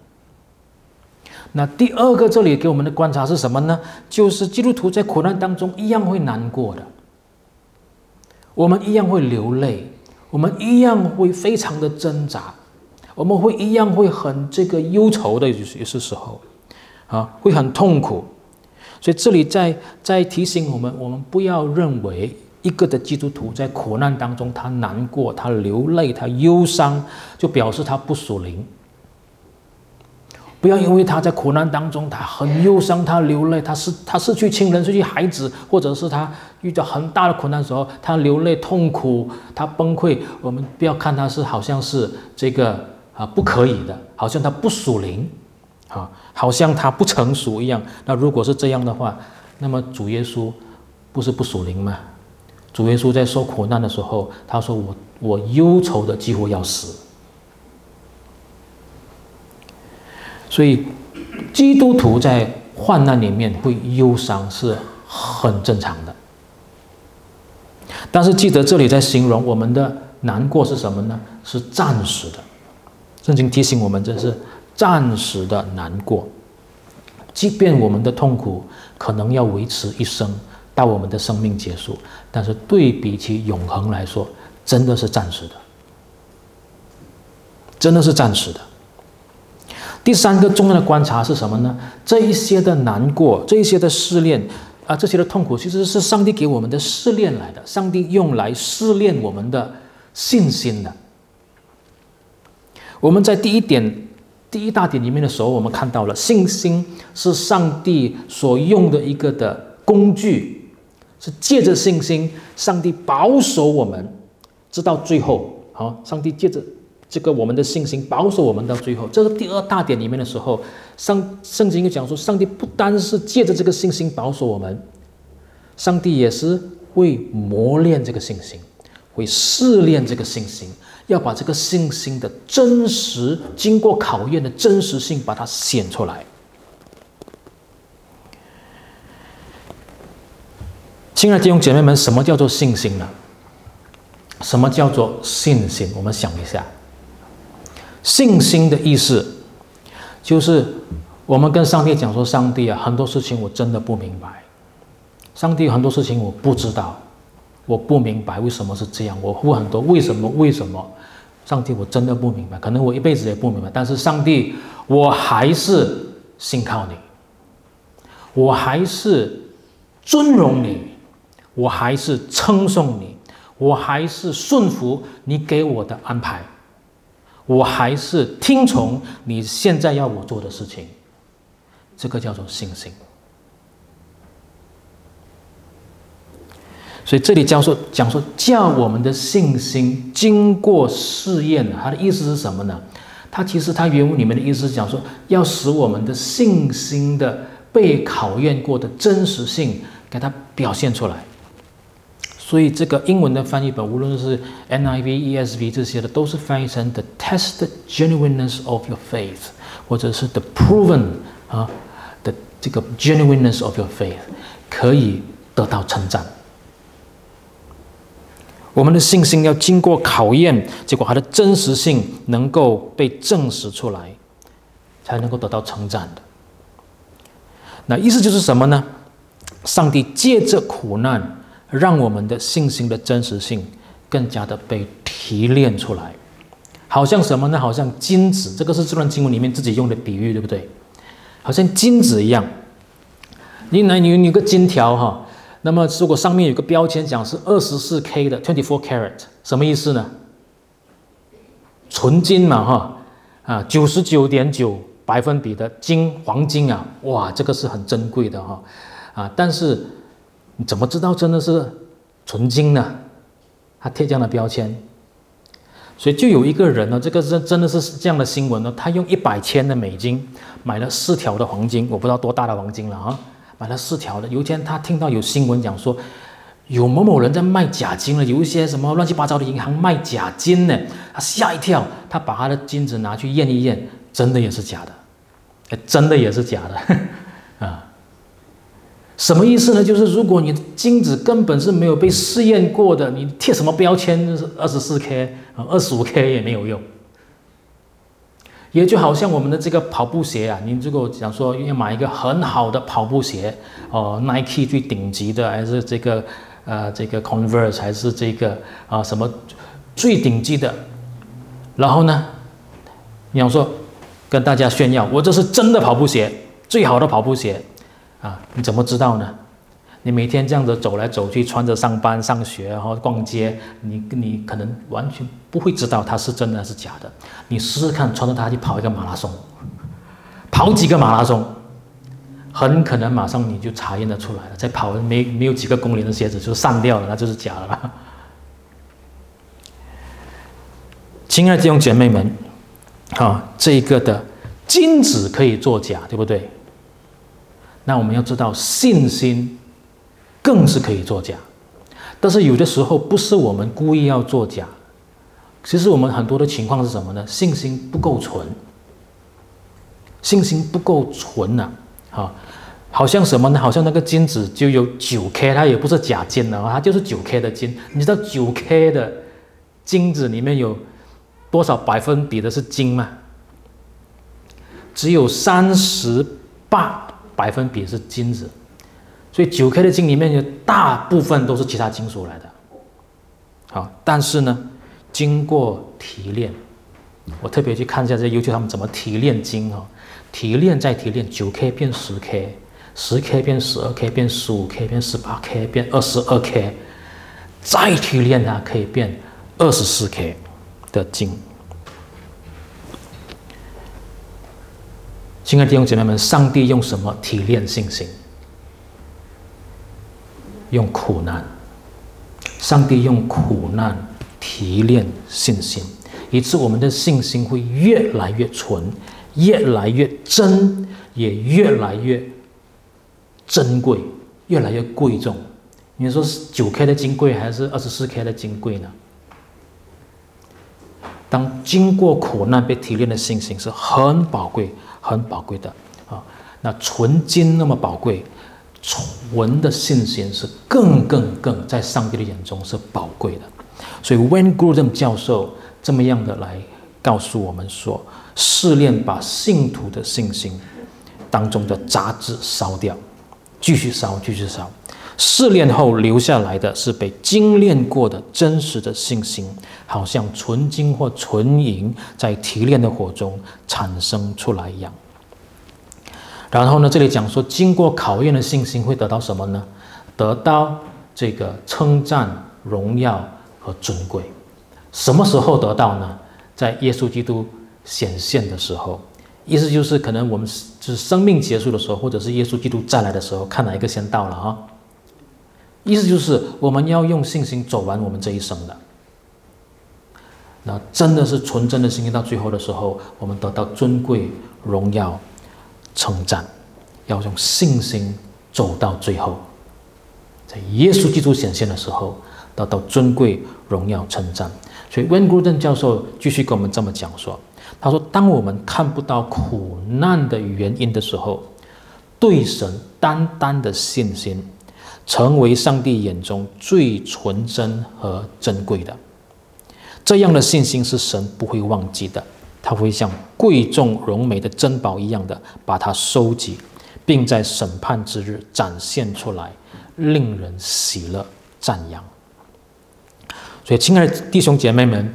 [1.53, 3.81] 那第二个，这里给我们的观察是什么呢？
[4.11, 6.83] 就是基督徒在苦难当中一样会难过的，
[8.55, 9.90] 我们一样会流泪，
[10.29, 12.53] 我们一样会非常的挣扎，
[13.14, 16.40] 我们会一样会很这个忧愁的，有些时候，
[17.07, 18.24] 啊，会很痛苦。
[19.00, 27.05] 所以这里在在提醒我们，我们不要认为一个的基督徒在苦难当中他难过、他流泪、他忧伤，
[27.37, 28.64] 就表示他不属灵。
[30.61, 40.18] 不要因为他在苦难当中，他很忧伤，他流泪，他失他失去亲人，失去孩子，或者是他遇到很大的苦难的时候，他流泪痛苦，他崩溃。
[40.40, 42.83] 我们不要看他是好像是这个
[43.16, 45.31] 啊不可以的，好像他不属灵，
[45.88, 47.81] 啊，好像他不成熟一样。
[48.05, 49.16] 那如果是这样的话，
[49.59, 50.53] 那么主耶稣
[51.12, 51.98] 不是不属灵吗？
[52.72, 56.96] 主耶稣在受苦难的时候，他说我我忧愁的几乎要死。
[60.50, 60.87] 所以，
[61.53, 66.14] 基督徒在患难里面会忧伤是很正常的。
[68.12, 71.20] 但是记得这里在形容我们的难过是什么呢？
[71.42, 72.38] 是暂时的。
[73.24, 74.37] 圣经提醒我们这是
[74.74, 76.28] 暂时的难过，
[77.32, 78.62] 即便我们的痛苦
[78.98, 80.30] 可能要维持一生，
[80.74, 81.96] 到我们的生命结束，
[82.30, 84.28] 但是对比起永恒来说，
[84.66, 85.54] 真的是暂时的，
[87.78, 88.60] 真的是暂时的。
[90.02, 91.74] 第三个重要的观察是什么呢？
[92.04, 94.46] 这一些的难过，这一些的试炼，
[94.87, 97.62] 啊，这些的痛苦，其实是上帝给我们的试炼来的。
[97.64, 99.72] 上帝用来试炼我们的
[100.12, 100.94] 信心的。
[103.04, 103.94] 我们在第一点、
[104.50, 106.82] 第一大点里面的时候，我们看到了信心
[107.14, 110.70] 是上帝所用的一个的工具，
[111.20, 114.10] 是借着信心，上帝保守我们，
[114.70, 115.54] 直到最后。
[115.72, 116.62] 好，上帝借着。
[117.06, 120.58] 这个我们的信心保守我们到最后，这是第二大点里面的时候，
[120.96, 124.82] 上圣经又讲说，上帝不单是借着这个信心保守我们，
[125.76, 126.58] 上帝也是
[126.94, 128.58] 会磨练这个信心，
[129.12, 130.70] 会试炼这个信心，
[131.06, 136.24] 要把这个信心的真实经过考验的真实性把它显出来。
[141.14, 143.08] 亲爱的弟兄姐妹们，什么叫做信心呢？
[144.42, 145.90] 什么叫做信心？
[145.96, 146.64] 我们想一下。
[148.02, 149.36] 信心的意思，
[150.22, 150.74] 就是
[151.24, 154.42] 我们跟上帝讲说：“上帝啊，很多事情我真的不明白。
[155.34, 157.00] 上帝很多事情我不知道，
[157.66, 159.16] 我不明白为什么是这样。
[159.22, 160.29] 我问很多为什么？
[160.37, 160.90] 为什么？
[161.46, 162.59] 上帝，我真的不明白。
[162.59, 163.70] 可能我一辈子也不明白。
[163.72, 164.55] 但是上帝，
[164.87, 166.07] 我还是
[166.38, 166.94] 信靠你，
[168.33, 169.42] 我还是
[170.03, 170.88] 尊荣你，
[171.55, 173.16] 我还是称颂你，
[173.59, 176.42] 我还是顺服你给我的安排。”
[177.46, 180.88] 我还是听从你现在要我做的事情，
[181.94, 182.90] 这个叫做信心。
[187.04, 192.80] 所以这里教授讲说，叫我们的信心经过试验，他的意思是什么呢？
[193.30, 201.16] 它其实它原文里面的意思是讲说，要使我们的信心的被考验过的真实性给它表现出来。
[202.38, 204.40] 所以这个英文的翻译本，无论是
[204.70, 209.50] NIV、ESV 这些的，都是翻译成 “the test genuineness of your faith”，
[209.88, 211.02] 或者是 “the proven”
[211.48, 211.68] 啊
[212.22, 214.18] 的这个 “genuineness of your faith”，
[214.70, 215.20] 可以
[215.54, 216.24] 得到称赞。
[218.74, 224.12] 我们的信心要经过考验，结果它的真实性能够被证实出来，
[225.04, 226.22] 才能够得到称赞的。
[227.87, 228.82] 那意思就是什么呢？
[229.64, 233.64] 上帝借着苦难，让我们的信心的真实性
[234.08, 236.12] 更加的被提炼出来。
[236.88, 237.58] 好像什么呢？
[237.58, 240.68] 好像金子，这个是这段经文里面自己用的比喻，对不对？
[241.42, 242.44] 好像金子一样。
[243.70, 245.23] 你来，你有个金条哈。
[245.66, 250.05] 那么，如果上面有个标签讲是二十四 K 的 twenty four carat，什么意思呢？
[251.88, 252.96] 纯金嘛，哈
[253.44, 258.62] 啊，九十九点九百分比的金黄金啊，哇，这个是很珍贵的哈
[259.14, 259.31] 啊！
[259.35, 259.87] 但是
[260.57, 261.66] 你怎么知道真的是
[262.27, 262.94] 纯金呢？
[263.81, 264.77] 他贴这样的标签，
[265.96, 270.29] 所以就有一个人呢，这个是真的是这样的新闻呢，他用一百千的美金
[270.62, 273.18] 买了四条的黄金，我不知道多大的黄金了啊。
[273.58, 274.28] 买了四条的。
[274.28, 275.96] 有一天，他听到有新闻讲说，
[276.68, 280.78] 有某某人在卖假金了，有一些什么乱七八糟的银行卖假金呢。
[281.12, 284.92] 他吓一跳，他把他的金子拿去验一验，真的也是假的，
[285.70, 286.96] 哎，真的也是假的，
[287.66, 287.84] 啊，
[289.16, 289.84] 什么意思呢？
[289.84, 296.80] 就是如果你的金子根本是没有被试验过的，你贴什么标签，二十四 K 啊，二十五 K 也没有用。
[298.74, 303.56] 也就好像我们的这个跑步鞋啊，你如果想说要买一个很好的跑步鞋，
[303.88, 306.24] 哦，Nike 最顶级的，还是这个，
[306.64, 308.58] 呃，这个 Converse，还是这个
[308.88, 309.32] 啊什么
[309.94, 310.74] 最顶级的，
[311.76, 312.26] 然后呢，
[313.30, 313.70] 你想说
[314.28, 316.32] 跟大家炫耀，我这是真的跑步鞋，
[316.68, 317.62] 最好的跑步鞋，
[318.20, 319.32] 啊，你怎么知道呢？
[320.06, 327.10] 你每天这样子走来走去，穿着上班、上学，然后逛街，你你可能完全不会知道它是真的还是假的。
[327.48, 329.30] 你试试看，穿着它去跑一个马拉松，
[330.50, 331.42] 跑几个马拉松，
[332.52, 334.56] 很可能马上你就查验得出来了。
[334.58, 337.92] 再跑没没有几个公里的鞋子就散掉了，那就是假的了。
[341.26, 342.30] 亲爱的弟兄姐妹们，
[343.16, 344.22] 啊，这一个的
[344.66, 346.50] 金子可以作假，对不对？
[347.84, 349.58] 那我们要知道信心。
[350.44, 351.35] 更是可以作假，
[352.20, 354.68] 但是有的时候不是我们故意要作假，
[355.64, 357.26] 其实我们很多的情况是什么呢？
[357.26, 358.46] 信心不够纯，
[360.20, 361.70] 信心不够纯呐，
[362.11, 362.30] 啊，
[362.90, 363.59] 好像什么呢？
[363.59, 367.74] 好像那个金子就有九 K，它也不是假金的，它就是九 K 的金。
[367.94, 369.11] 你知道九 K 的
[369.83, 370.76] 金子里面有
[371.50, 373.09] 多少百分比的是金吗？
[374.94, 376.24] 只有三十
[376.68, 378.50] 八百分比是金子。
[379.35, 382.49] 所以九 K 的金里面有大部分都是其他金属来的，
[383.73, 384.57] 好，但是呢，
[385.12, 386.55] 经过提炼，
[387.42, 389.85] 我特别去看一下这优秀他们怎么提炼金哦，
[390.31, 392.57] 提炼再提炼，九 K 变十 K，
[392.94, 396.77] 十 K 变十二 K，变十五 K，变十八 K，变二十二 K，
[397.61, 399.20] 再提炼它可以变
[399.59, 400.37] 二十四 K
[400.92, 401.37] 的金。
[405.42, 408.07] 亲爱的弟兄姐妹们，上帝用什么提炼信心？
[410.70, 411.44] 用苦难，
[412.59, 413.96] 上帝用苦难
[414.40, 415.83] 提炼信心，
[416.31, 418.90] 以致我们的信心会越来越纯，
[419.35, 422.22] 越来越真，也越来越
[423.46, 423.98] 珍贵，
[424.48, 425.37] 越来越贵重。
[425.96, 428.90] 你说是九 K 的金贵，还是二十四 K 的金贵呢？
[431.31, 435.72] 当经过苦难被提炼的信心是很宝贵、很宝贵的
[436.09, 436.22] 啊！
[436.61, 438.24] 那纯金那么宝贵。
[438.87, 443.41] 纯的信心是更更更在上帝的眼中是宝贵的，
[444.03, 446.61] 所以 Wayne Grudem 教授这么样的来
[447.01, 448.05] 告诉我们说，
[448.37, 450.53] 试炼把信徒的信心
[451.30, 452.95] 当中的杂质烧掉，
[453.59, 454.70] 继续烧，继续烧，
[455.16, 459.49] 试炼后留下来的是被精炼过的真实的信心，
[459.87, 464.93] 好像纯金或纯银在提炼的火中产生出来一样。
[466.55, 469.61] 然后呢，这里讲说，经过考验的信心会得到什么呢？
[470.16, 470.78] 得到
[471.12, 472.30] 这个称赞、
[472.62, 473.28] 荣耀
[473.59, 474.22] 和尊贵。
[474.92, 476.16] 什么时候得到呢？
[476.55, 477.44] 在耶稣基督
[477.84, 479.00] 显现的时候。
[479.44, 480.46] 意思就是，可能我们
[480.78, 484.57] 就是生命结束的时候，或者是耶稣基督再来的时候，看哪一个先到了啊？
[485.82, 488.76] 意思就是，我们要用信心走完我们这一生的。
[490.62, 494.30] 那真的是纯真的信心，到最后的时候，我们得到尊贵、
[494.62, 495.18] 荣耀、
[495.95, 496.45] 称赞。
[497.07, 498.14] 要用信心
[498.51, 499.36] 走到最后，
[500.47, 502.16] 在耶稣基督显现的时候，
[502.57, 504.51] 得到尊贵、荣耀、称赞。
[504.90, 507.38] 所以温古顿教授继续跟我们这么讲说
[507.78, 511.42] ：“他说，当我们看不到苦难的原因的时候，
[512.18, 514.42] 对神单单的信心，
[515.05, 518.97] 成为上帝眼中最纯真和珍贵的。”
[520.05, 522.24] 这样的信心是神不会忘记的，
[522.66, 526.56] 他会像贵重荣美的珍宝一样的把它收集，
[527.04, 529.52] 并在审判之日展现出来，
[529.96, 531.24] 令人喜乐
[531.60, 532.02] 赞扬。
[533.62, 535.14] 所以，亲爱的弟兄姐妹们，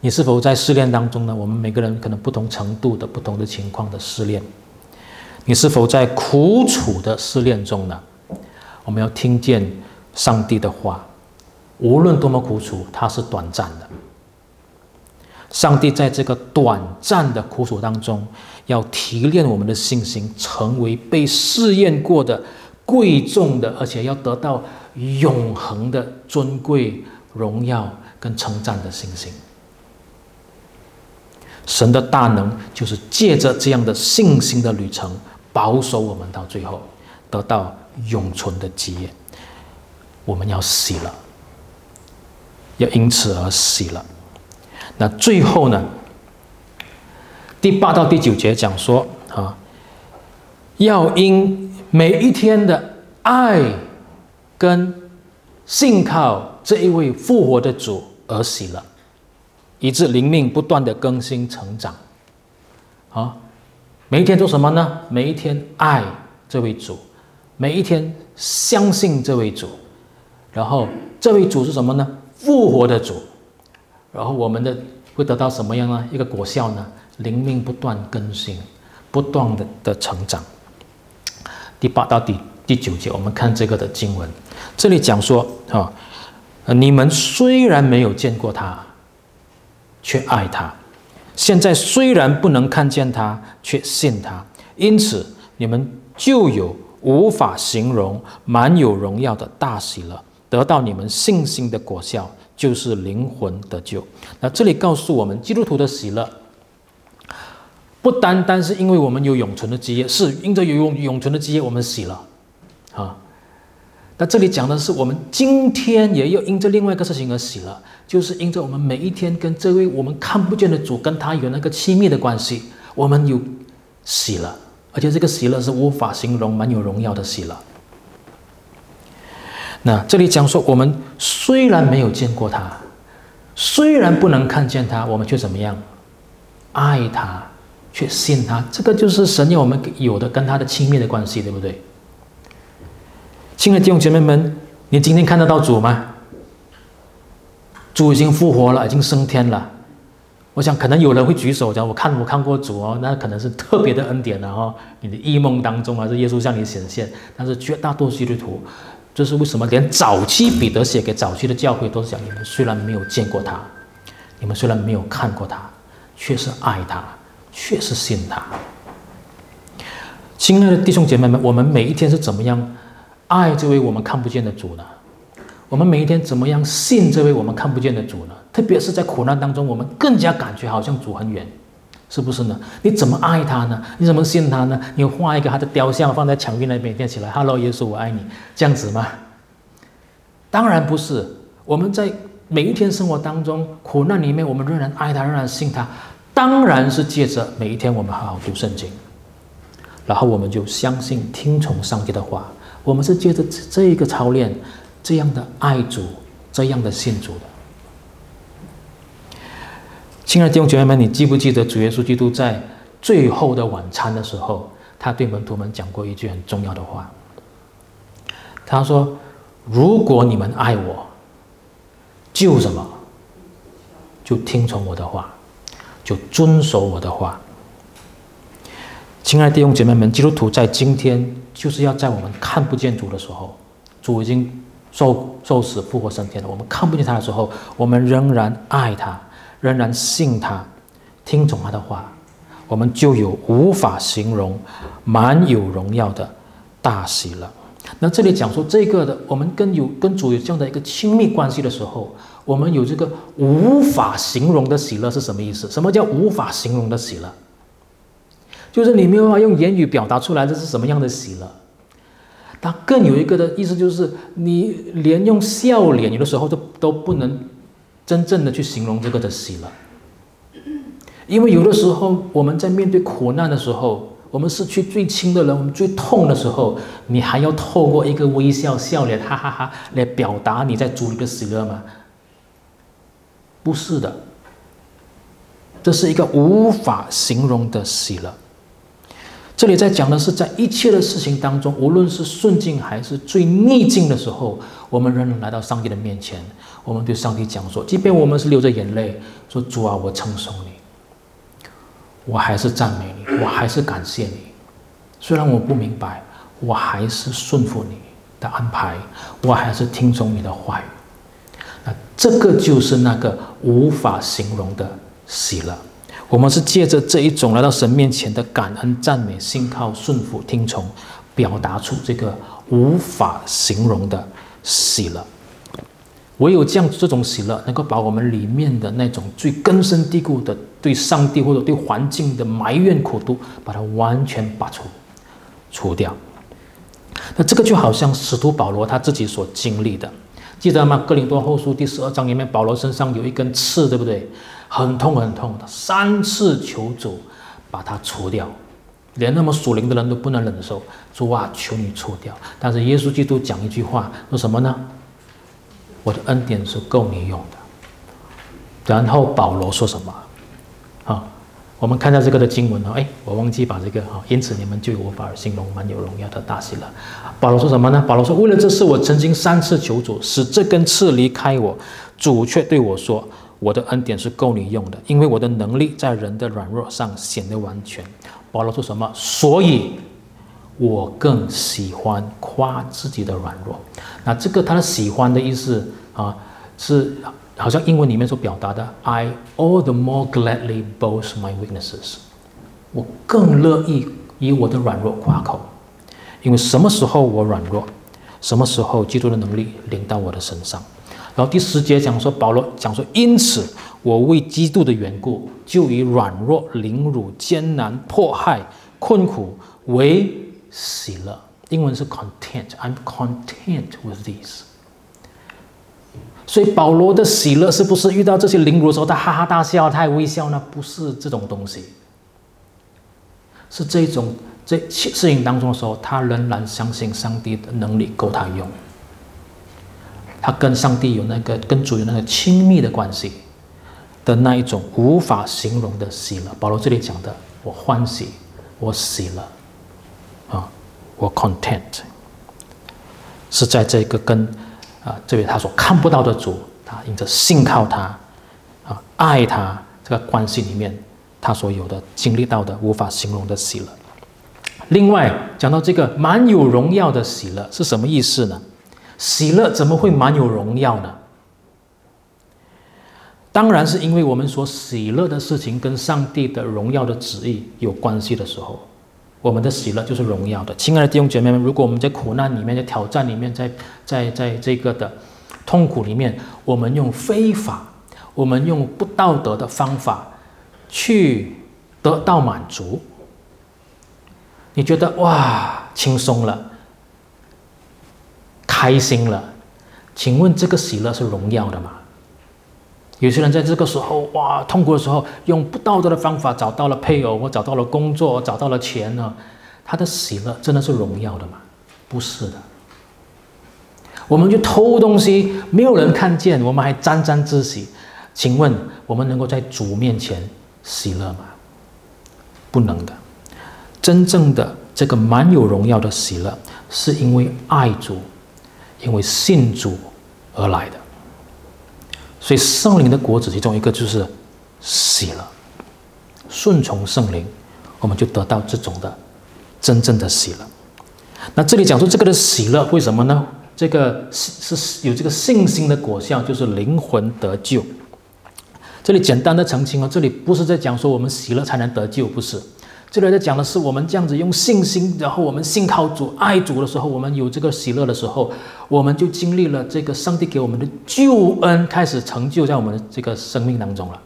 [0.00, 1.32] 你是否在失恋当中呢？
[1.32, 4.42] 我们每个人可能不同程度的、不同的情况的失恋，
[5.44, 8.00] 你是否在苦楚的失恋中呢？
[8.84, 9.64] 我们要听见
[10.14, 11.06] 上帝的话，
[11.78, 13.88] 无论多么苦楚，它是短暂的。
[15.50, 18.26] 上帝在这个短暂的苦楚当中，
[18.66, 22.42] 要提炼我们的信心，成为被试验过的
[22.84, 24.62] 贵重的，而且要得到
[24.94, 27.90] 永恒的尊贵、荣耀
[28.20, 29.32] 跟称赞的信心。
[31.66, 35.14] 神的大能就是借着这样的信心的旅程，
[35.52, 36.80] 保守我们到最后，
[37.30, 37.74] 得到
[38.08, 39.08] 永存的基业。
[40.24, 41.14] 我们要死了，
[42.76, 44.04] 要因此而死了。
[44.98, 45.82] 那最后呢？
[47.60, 49.56] 第八到第九节讲说啊，
[50.76, 53.60] 要因每一天的爱
[54.56, 54.94] 跟
[55.64, 58.82] 信靠这一位复活的主而喜乐，
[59.78, 61.94] 以致灵命不断的更新成长。
[63.12, 63.36] 啊，
[64.08, 65.00] 每一天做什么呢？
[65.08, 66.02] 每一天爱
[66.48, 66.98] 这位主，
[67.56, 69.68] 每一天相信这位主，
[70.52, 70.86] 然后
[71.20, 72.06] 这位主是什么呢？
[72.34, 73.14] 复活的主。
[74.12, 74.76] 然后我们的
[75.14, 76.08] 会得到什么样呢？
[76.10, 76.86] 一个果效呢？
[77.18, 78.56] 灵命不断更新，
[79.10, 80.42] 不断的的成长。
[81.80, 84.28] 第八到第第九节，我们看这个的经文，
[84.76, 85.92] 这里讲说啊，
[86.66, 88.78] 你们虽然没有见过他，
[90.02, 90.72] 却爱他；
[91.34, 94.44] 现在虽然不能看见他，却信他。
[94.76, 102.30] 因此，你们就有无法形容、满有荣耀的大喜乐，得到你们信心的果效。
[102.58, 104.04] 就是灵魂得救。
[104.40, 106.28] 那这里告诉我们，基督徒的喜乐，
[108.02, 112.18] 不单单是因为我们有永存的基业，是因着有永永存的基业，我们喜乐
[112.92, 113.16] 啊。
[114.18, 122.64] 那这里讲的是，我们今天也要因着另外一个事情而喜乐，就是因着我们每一天跟这位我们看不见的主，跟他有那个亲密的关系，
[122.96, 123.40] 我们有
[124.04, 124.52] 喜乐，
[124.90, 127.56] 而且这个喜乐是无法形容、蛮有荣耀的喜乐。
[129.82, 132.70] 那这里讲说，我们虽然没有见过他，
[133.54, 135.76] 虽然不能看见他，我们却怎么样？
[136.72, 137.42] 爱他，
[137.92, 138.62] 却信他。
[138.70, 141.80] 这个就是神要我们有的跟他的亲密的关系，对不对？
[143.56, 144.56] 亲爱的弟兄姐妹们，
[144.90, 146.06] 你今天看得到主吗？
[147.94, 149.70] 主已经复活了，已经升天了。
[150.54, 154.74] 我想可能有人会举手讲，我看我看过主哦，那可能是特别的恩典了哦。
[155.00, 158.62] 你的异梦当中还是耶稣向你显现，但是绝大多数基督徒。
[159.18, 159.66] 这是为什么？
[159.66, 163.60] 连早期彼得写给早期的教会都是讲：你们虽然没有见过他，
[164.38, 165.68] 你们虽然没有看过他，
[166.16, 167.02] 却是爱他，
[167.50, 168.40] 却是信他。
[170.36, 172.76] 亲爱的弟兄姐妹们，我们每一天是怎么样
[173.26, 174.84] 爱这位我们看不见的主呢？
[175.68, 178.34] 我们每一天怎么样信这位我们看不见的主呢？
[178.52, 181.44] 特别是在苦难当中，我们更加感觉好像主很远。
[182.10, 182.58] 是不是呢？
[182.82, 183.82] 你怎么爱他呢？
[183.98, 184.80] 你怎么信他呢？
[184.94, 188.18] 你画一个他的雕像放在墙壁那边，念起来 “Hello，耶稣，我爱你”，
[188.56, 189.06] 这样子吗？
[190.50, 191.26] 当然不是。
[191.66, 192.10] 我们在
[192.48, 195.86] 每一天生活当中苦难里面，我们仍然爱他，仍然信他。
[196.32, 198.88] 当然是借着每一天我们好好读圣经，
[200.06, 202.46] 然后我们就相信、听从上帝的话。
[202.84, 204.54] 我们是借着这一个操练，
[205.02, 206.02] 这样的爱主，
[206.50, 207.40] 这样的信主的。
[210.28, 212.62] 亲爱的弟兄姐妹们，你记不记得主耶稣基督在
[213.00, 217.10] 最后的晚餐的时候，他对门徒们讲过一句很重要的话。
[218.66, 219.16] 他说
[219.64, 221.06] ：“如果你们爱我，
[222.34, 222.86] 就什么？
[224.22, 225.32] 就听从我的话，
[226.04, 227.40] 就遵守我的话。”
[229.24, 233.56] 亲爱的弟兄姐妹们，基督徒在今天就是要在我们看不见主的时候，
[234.02, 234.62] 主已经
[234.92, 239.18] 受受死复活升天了，我们看不见他的时候，我们仍然爱他。
[239.60, 240.64] 仍然信他，
[241.24, 242.12] 听从他的话，
[242.66, 244.58] 我们就有无法形容、
[245.04, 246.28] 满有荣耀的
[246.80, 247.50] 大喜乐。
[247.98, 255.70] 那这里讲说这个的，我们跟有跟主有这样的一个亲密关系的时候，我们有这个无法形容的喜乐是什么意思？
[255.70, 257.32] 什么叫无法形容的喜乐？
[258.70, 261.50] 就是你没有办法用言语表达出来，这是什么样的喜乐？
[262.60, 267.40] 它更有一个的意思，就是你连用笑脸，有的时候都都不能
[268.08, 269.70] 真正的去形容这个的喜乐，
[271.26, 276.78] 因为有的时候我们在面对苦难的时候，我们失去最亲的人，我们最痛的时候，
[277.08, 281.82] 你还要透过一个微笑、笑脸，哈哈哈，来表达你在主里的喜乐吗？
[283.62, 284.20] 不是的，
[285.82, 288.32] 这是一个无法形容的喜乐。
[289.54, 296.40] 这里在讲的是，在一切的事情当中，无论是顺境还是最逆境的时候，我们仍然来到上帝的面前，
[296.88, 301.68] 我们对上帝讲说，即便我们是流着眼泪，说主啊，我称颂你，
[302.24, 304.38] 我还是赞美你，我还是感谢你。
[305.20, 306.22] 虽然我不明白，
[306.60, 307.98] 我还是顺服你
[308.40, 308.96] 的安排，
[309.42, 310.84] 我还是听从你的话语。
[311.84, 314.90] 那这个就是那个无法形容的
[315.26, 315.76] 喜乐。
[316.30, 320.88] 我们是借着这一种来到神面前的感恩、赞美、信靠、顺服、听从，
[321.34, 322.34] 表达出这个
[322.70, 324.26] 无法形容的
[324.62, 325.22] 喜乐。
[326.38, 334.84] 唯有这样这种喜乐，能够把我们里面的那种最根深蒂固的对上帝或者对环境的埋怨、苦毒，把它完全拔除、
[335.70, 336.14] 除掉。
[337.36, 340.08] 那这个就好像使徒保罗他自己所经历的，
[340.60, 341.02] 记得吗？
[341.06, 344.30] 哥林多后书第十二章里面，保罗身上有一根刺，对不对？
[344.68, 347.20] 很痛很痛的，三次求主
[347.70, 348.48] 把它除掉，
[349.14, 350.80] 连那么属灵的人都不能忍受。
[351.12, 352.32] 主啊，求你除掉。
[352.60, 354.72] 但是耶稣基督讲一句话，说什么呢？
[356.02, 358.94] 我的恩典是够你用的。
[358.94, 360.14] 然后保罗说什么？
[361.04, 361.24] 啊，
[361.78, 366.90] 我们看一下这个的经文啊，哎，我忘记把这个啊，因此你们就无法形容满有荣耀的大喜了。
[367.38, 368.04] 保罗说什么呢？
[368.06, 371.76] 保罗说，为了这事，我曾经三次求主，使这根刺离开我。
[372.16, 373.26] 主却对我说。
[373.60, 378.04] 我的恩典是够你用的，因为我的能力在人的软弱上显得完全。
[378.52, 379.10] 保罗说什么？
[379.12, 379.98] 所以，
[380.78, 383.78] 我更喜欢夸自己的软弱。
[384.24, 386.36] 那这个他的喜欢的意思啊，
[386.78, 387.16] 是
[387.56, 392.16] 好像英文里面所表达的：I all the more gladly boast my weaknesses。
[392.92, 394.08] 我更乐意
[394.38, 395.60] 以我的软弱夸口，
[396.42, 397.84] 因为什么时候我软弱，
[398.40, 400.82] 什么时候基督的能力临到我的身上。
[401.34, 403.68] 然后第十节讲说，保罗讲说，因此
[404.02, 408.60] 我为基督的缘故，就以软弱、凌辱、艰难、迫害、
[408.98, 409.56] 困苦
[409.86, 411.38] 为喜乐。
[411.70, 414.62] 英文是 content，I'm content with this。
[416.46, 420.62] 所以保罗的喜乐是不是遇到这些凌辱的时候，他哈哈大笑，他还微笑呢？
[420.70, 421.84] 不是这种东西，
[423.68, 428.66] 是这种这事情当中的时候，他仍然相信上帝的能力够他用。
[430.40, 433.32] 他跟上帝有那个跟主有那个亲密的关系
[434.24, 436.54] 的那一种无法形容的喜乐。
[436.58, 438.28] 保罗这里讲的，我欢喜，
[438.78, 439.46] 我喜乐，
[441.18, 442.00] 我 content，
[443.50, 444.46] 是在这个跟
[445.04, 448.18] 啊这位他所看不到的主，他因着信靠他，
[448.86, 450.96] 啊爱他这个关系里面，
[451.40, 453.86] 他所有的经历到的无法形容的喜乐。
[454.88, 458.60] 另外讲到这个满有荣耀的喜乐是什么意思呢？
[459.18, 461.14] 喜乐怎么会满有荣耀呢？
[463.50, 468.78] 当然是因为我们所喜乐的事情跟上帝的荣耀的旨意有关系的时候，
[469.40, 470.74] 我们的喜乐就是荣耀的。
[470.76, 473.70] 亲爱的弟兄姐妹们，如果我们在苦难里面、在挑战里面、在
[474.04, 475.12] 在在这个的
[475.64, 477.86] 痛苦里面，我们用非法、
[478.34, 480.28] 我们用不道德的方法
[480.88, 481.56] 去
[482.02, 483.00] 得到满足，
[484.74, 486.72] 你觉得哇，轻松了。
[488.66, 489.42] 开心了，
[490.14, 491.97] 请问这个喜乐是荣耀的吗？
[493.20, 499.34] 有些人在这个时候哇，痛苦的时候，用不道德的方法找到了配偶，我找到了工作，找到了钱呢，
[499.84, 501.58] 他的喜乐真的是荣耀的吗？
[502.08, 502.54] 不是的。
[504.26, 507.88] 我们去偷东西，没有人看见，我们还沾沾自喜，
[508.34, 508.72] 请问
[509.06, 510.42] 我们能够在主面前
[510.82, 511.40] 喜乐吗？
[512.70, 513.12] 不能的。
[514.00, 516.56] 真正的这个满有荣耀的喜乐，
[516.88, 518.16] 是因为爱主。
[519.00, 519.96] 因为信主
[520.56, 520.96] 而来的，
[522.40, 524.26] 所以圣灵的果子其中一个就是
[524.80, 525.44] 喜乐，
[526.48, 527.46] 顺从圣灵，
[528.00, 529.16] 我们就得到这种的
[529.80, 530.66] 真正的喜乐。
[531.54, 533.46] 那这里讲说这个的喜乐为什么呢？
[533.76, 537.84] 这个是是有这个信心的果效，就是灵魂得救。
[539.04, 542.60] 这里简单的澄清哦，这里不是在讲说我们喜乐才能得救，不是，
[543.10, 548.52] 这里在讲的是我们这样子用信心，然后我们信靠主、爱主的时候，我们有这个喜乐的时候，
[548.86, 554.20] 我们就经历了这个上帝给我们的救恩开始成就在我们的这个生命当中了。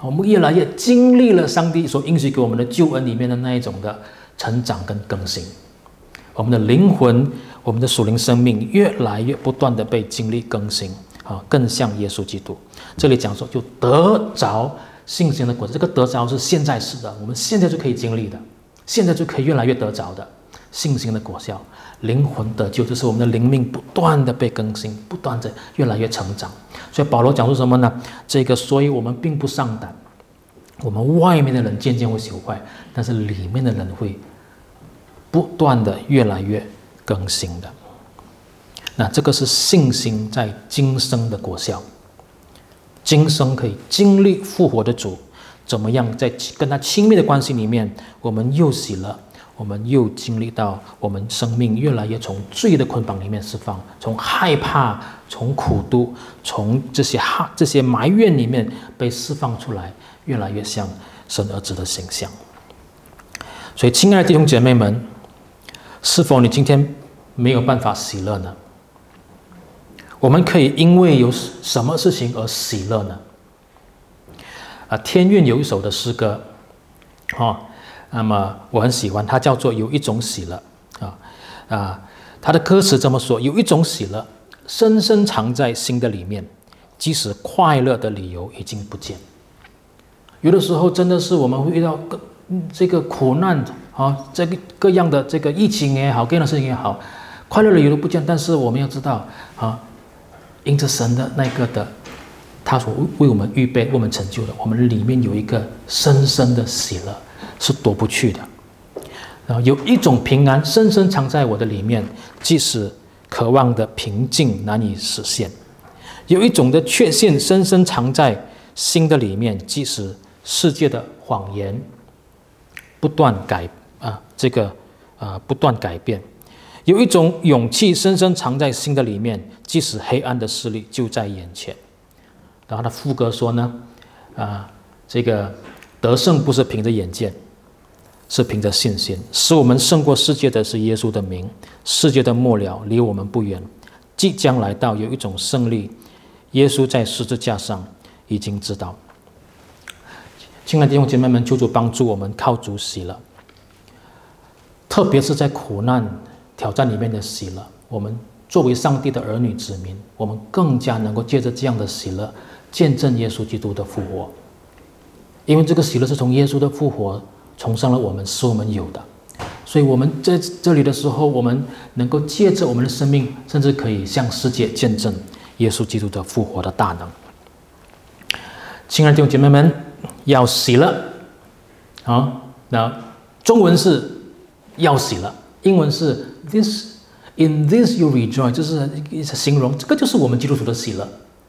[0.00, 3.98] 我们越来越经历了上帝所应许给我们的救恩里面的那一种的
[4.38, 5.44] 成长跟更新，
[6.32, 7.30] 我们的灵魂、
[7.62, 10.90] 我们的属灵生命越来越不断的被经历更新，
[11.22, 12.56] 啊，更像耶稣基督。
[12.96, 14.74] 这里讲说就得着。
[15.06, 18.38] 信心的果子，这个得着是现在式的，我们现在就可以经历的，
[18.86, 20.26] 现在就可以越来越得着的
[20.70, 21.60] 信心的果效，
[22.00, 26.50] 灵魂得救，就是我们的灵命不断的被更新，不断的越来越成长。
[26.92, 27.92] 所以保罗讲说什么呢？
[28.26, 29.94] 这个，所以我们并不上胆，
[30.82, 32.60] 我们外面的人渐渐会朽坏，
[32.94, 34.18] 但是里面的人会
[35.30, 36.64] 不断的越来越
[37.04, 37.70] 更新的。
[38.96, 41.82] 那这个是信心在今生的果效。
[43.02, 45.18] 今生可以经历复活的主，
[45.66, 47.90] 怎么样在跟他亲密的关系里面，
[48.20, 49.18] 我们又喜乐，
[49.56, 59.92] 我们又经历到我们生命越来越从罪的捆绑里面释放，从害怕、从苦毒、从这些哈这些埋怨里面被释放出来，
[60.26, 60.88] 越来越像
[61.28, 62.30] 神儿子的形象。
[63.74, 65.06] 所以，亲爱的弟兄姐妹们，
[66.02, 66.94] 是否你今天
[67.34, 68.54] 没有办法喜乐呢？
[70.20, 73.18] 我们可以因为有什么事情而喜乐呢？
[74.88, 76.38] 啊，天韵有一首的诗歌，
[77.38, 77.56] 哦，
[78.10, 80.62] 那么我很喜欢，它叫做《有一种喜乐》
[81.04, 81.18] 啊
[81.68, 82.02] 啊，
[82.42, 84.26] 它的歌词这么说：有一种喜乐，
[84.66, 86.44] 深深藏在心的里面，
[86.98, 89.16] 即使快乐的理由已经不见。
[90.42, 92.20] 有的时候真的是我们会遇到各
[92.72, 93.64] 这个苦难
[93.96, 96.98] 啊，这个各样的这个疫情也好，各样的事情也好，
[97.48, 99.80] 快乐的理由不见，但是我们要知道啊。
[100.64, 101.86] 因着神的那个的，
[102.64, 107.16] 他所为我们预备、为我们成就的，我们里面有一个深深的喜乐，
[107.58, 108.40] 是夺不去的。
[109.46, 112.04] 然后有一种平安深深藏在我的里面，
[112.42, 112.90] 即使
[113.28, 115.48] 渴望的平静难以实现；
[116.26, 118.40] 有一种的确信深深藏在
[118.74, 121.76] 心的里面，即使世界的谎言
[123.00, 124.72] 不断改啊，这个
[125.18, 126.22] 啊不断改变。
[126.90, 131.72] 有一种勇气深深藏在心的里面，即使黑暗的势力就在眼前。
[132.66, 133.72] 然后他副歌说呢，
[134.34, 134.68] 啊，
[135.06, 135.54] 这个
[136.00, 137.32] 得胜不是凭着眼见，
[138.28, 139.16] 是凭着信心。
[139.30, 141.48] 使我们胜过世界的是耶稣的名。
[141.84, 143.62] 世界的末了离我们不远，
[144.16, 144.96] 即将来到。
[144.96, 145.88] 有一种胜利，
[146.52, 147.86] 耶稣在十字架上
[148.26, 148.98] 已经知道。
[150.66, 153.16] 亲爱的弟兄姐妹们，求主帮助我们靠主喜乐，
[154.88, 156.04] 特别是在苦难。
[156.60, 158.14] 挑战里面的喜乐，我们
[158.46, 162.30] 作为上帝的儿女子民，我们更加能够借着这样的喜乐，
[162.70, 164.30] 见证耶稣基督的复活。
[165.46, 167.22] 因为这个喜乐是从耶稣的复活
[167.56, 169.02] 重生了我们，使我们有的。
[169.64, 175.14] 所以我们在这里的时候，我们能够借着我们的生命，甚至可以向世界见证
[175.56, 177.08] 耶稣基督的复活的大能。
[178.86, 179.72] 亲爱的弟兄姐妹们，
[180.26, 180.94] 要喜乐
[182.04, 182.42] 啊！
[182.68, 182.94] 那
[183.42, 184.10] 中文是
[184.76, 186.26] 要喜乐，英文是。
[186.50, 186.96] This
[187.36, 188.88] in this you rejoice，就是
[189.24, 191.08] 形容，这个就是我们基督徒的喜乐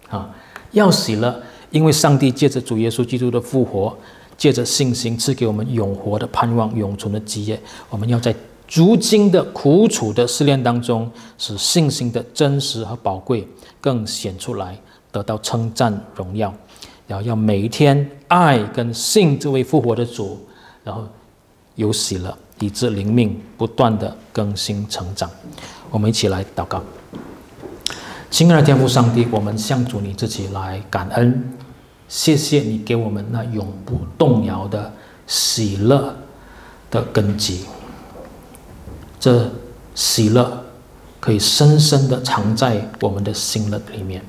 [0.10, 0.30] 啊！
[0.72, 1.42] 要喜乐，
[1.72, 3.98] 因为上帝借着主耶稣基督的复活，
[4.38, 7.60] 借着信心赐给我们永活的盼望、永存的基业。
[7.90, 8.34] 我们要在
[8.72, 13.46] 如今的苦楚的试炼当中，使信心的真实和宝贵
[13.82, 14.80] 更显出来，
[15.12, 16.54] 得到称赞荣耀。
[17.08, 20.40] 然后要每一天爱跟信这位复活的主，
[20.86, 21.06] 然后
[21.76, 22.38] 有喜乐。
[22.62, 25.30] 以致灵命不断的更新成长，
[25.90, 26.82] 我们一起来祷告。
[28.30, 31.58] 亲爱的天父上帝，我们向主你自己来感恩，
[32.08, 34.94] 谢谢你给我们那永不动摇的
[35.28, 36.16] 喜乐
[36.90, 37.66] 的根基。
[39.20, 39.52] 这
[39.94, 40.64] 喜乐
[41.20, 44.24] 可以深深的藏在我们的心乐里面，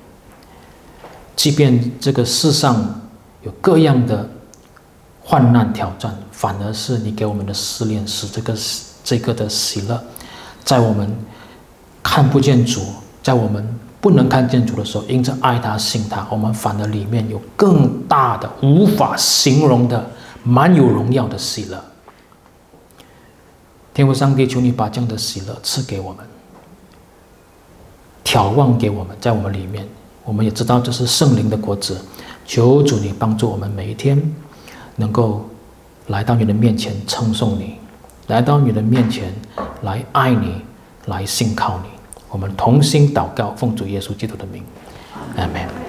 [1.37, 3.01] 即便这个世上
[3.43, 4.28] 有各样的。
[5.24, 6.12] 患难挑战，
[6.43, 8.53] 反而是你给我们的试炼，使这个
[9.05, 10.03] 这个的喜乐，
[10.64, 11.09] 在我们
[12.03, 12.80] 看不见主，
[13.22, 13.64] 在我们
[14.01, 20.11] 不能看见主的时候，因着爱他、信他，我们反而里面有更大的、无法形容的、
[20.43, 21.80] 满有荣耀的喜乐。
[23.95, 26.26] 天父上帝，求你把这样的喜乐赐给我们，
[28.24, 29.86] 眺望给我们，在我们里面，
[30.24, 31.97] 我们也知道这是圣灵的果子。
[32.45, 34.34] 求主你帮助我们每一天。
[34.97, 35.49] 能够
[36.12, 37.76] 来到你的面前称颂你，
[38.26, 39.32] 来到你的面前
[39.80, 40.60] 来爱你，
[41.06, 41.88] 来信靠你。
[42.28, 44.62] 我们同心祷告，奉主耶稣基督的名，
[45.36, 45.82] 阿门。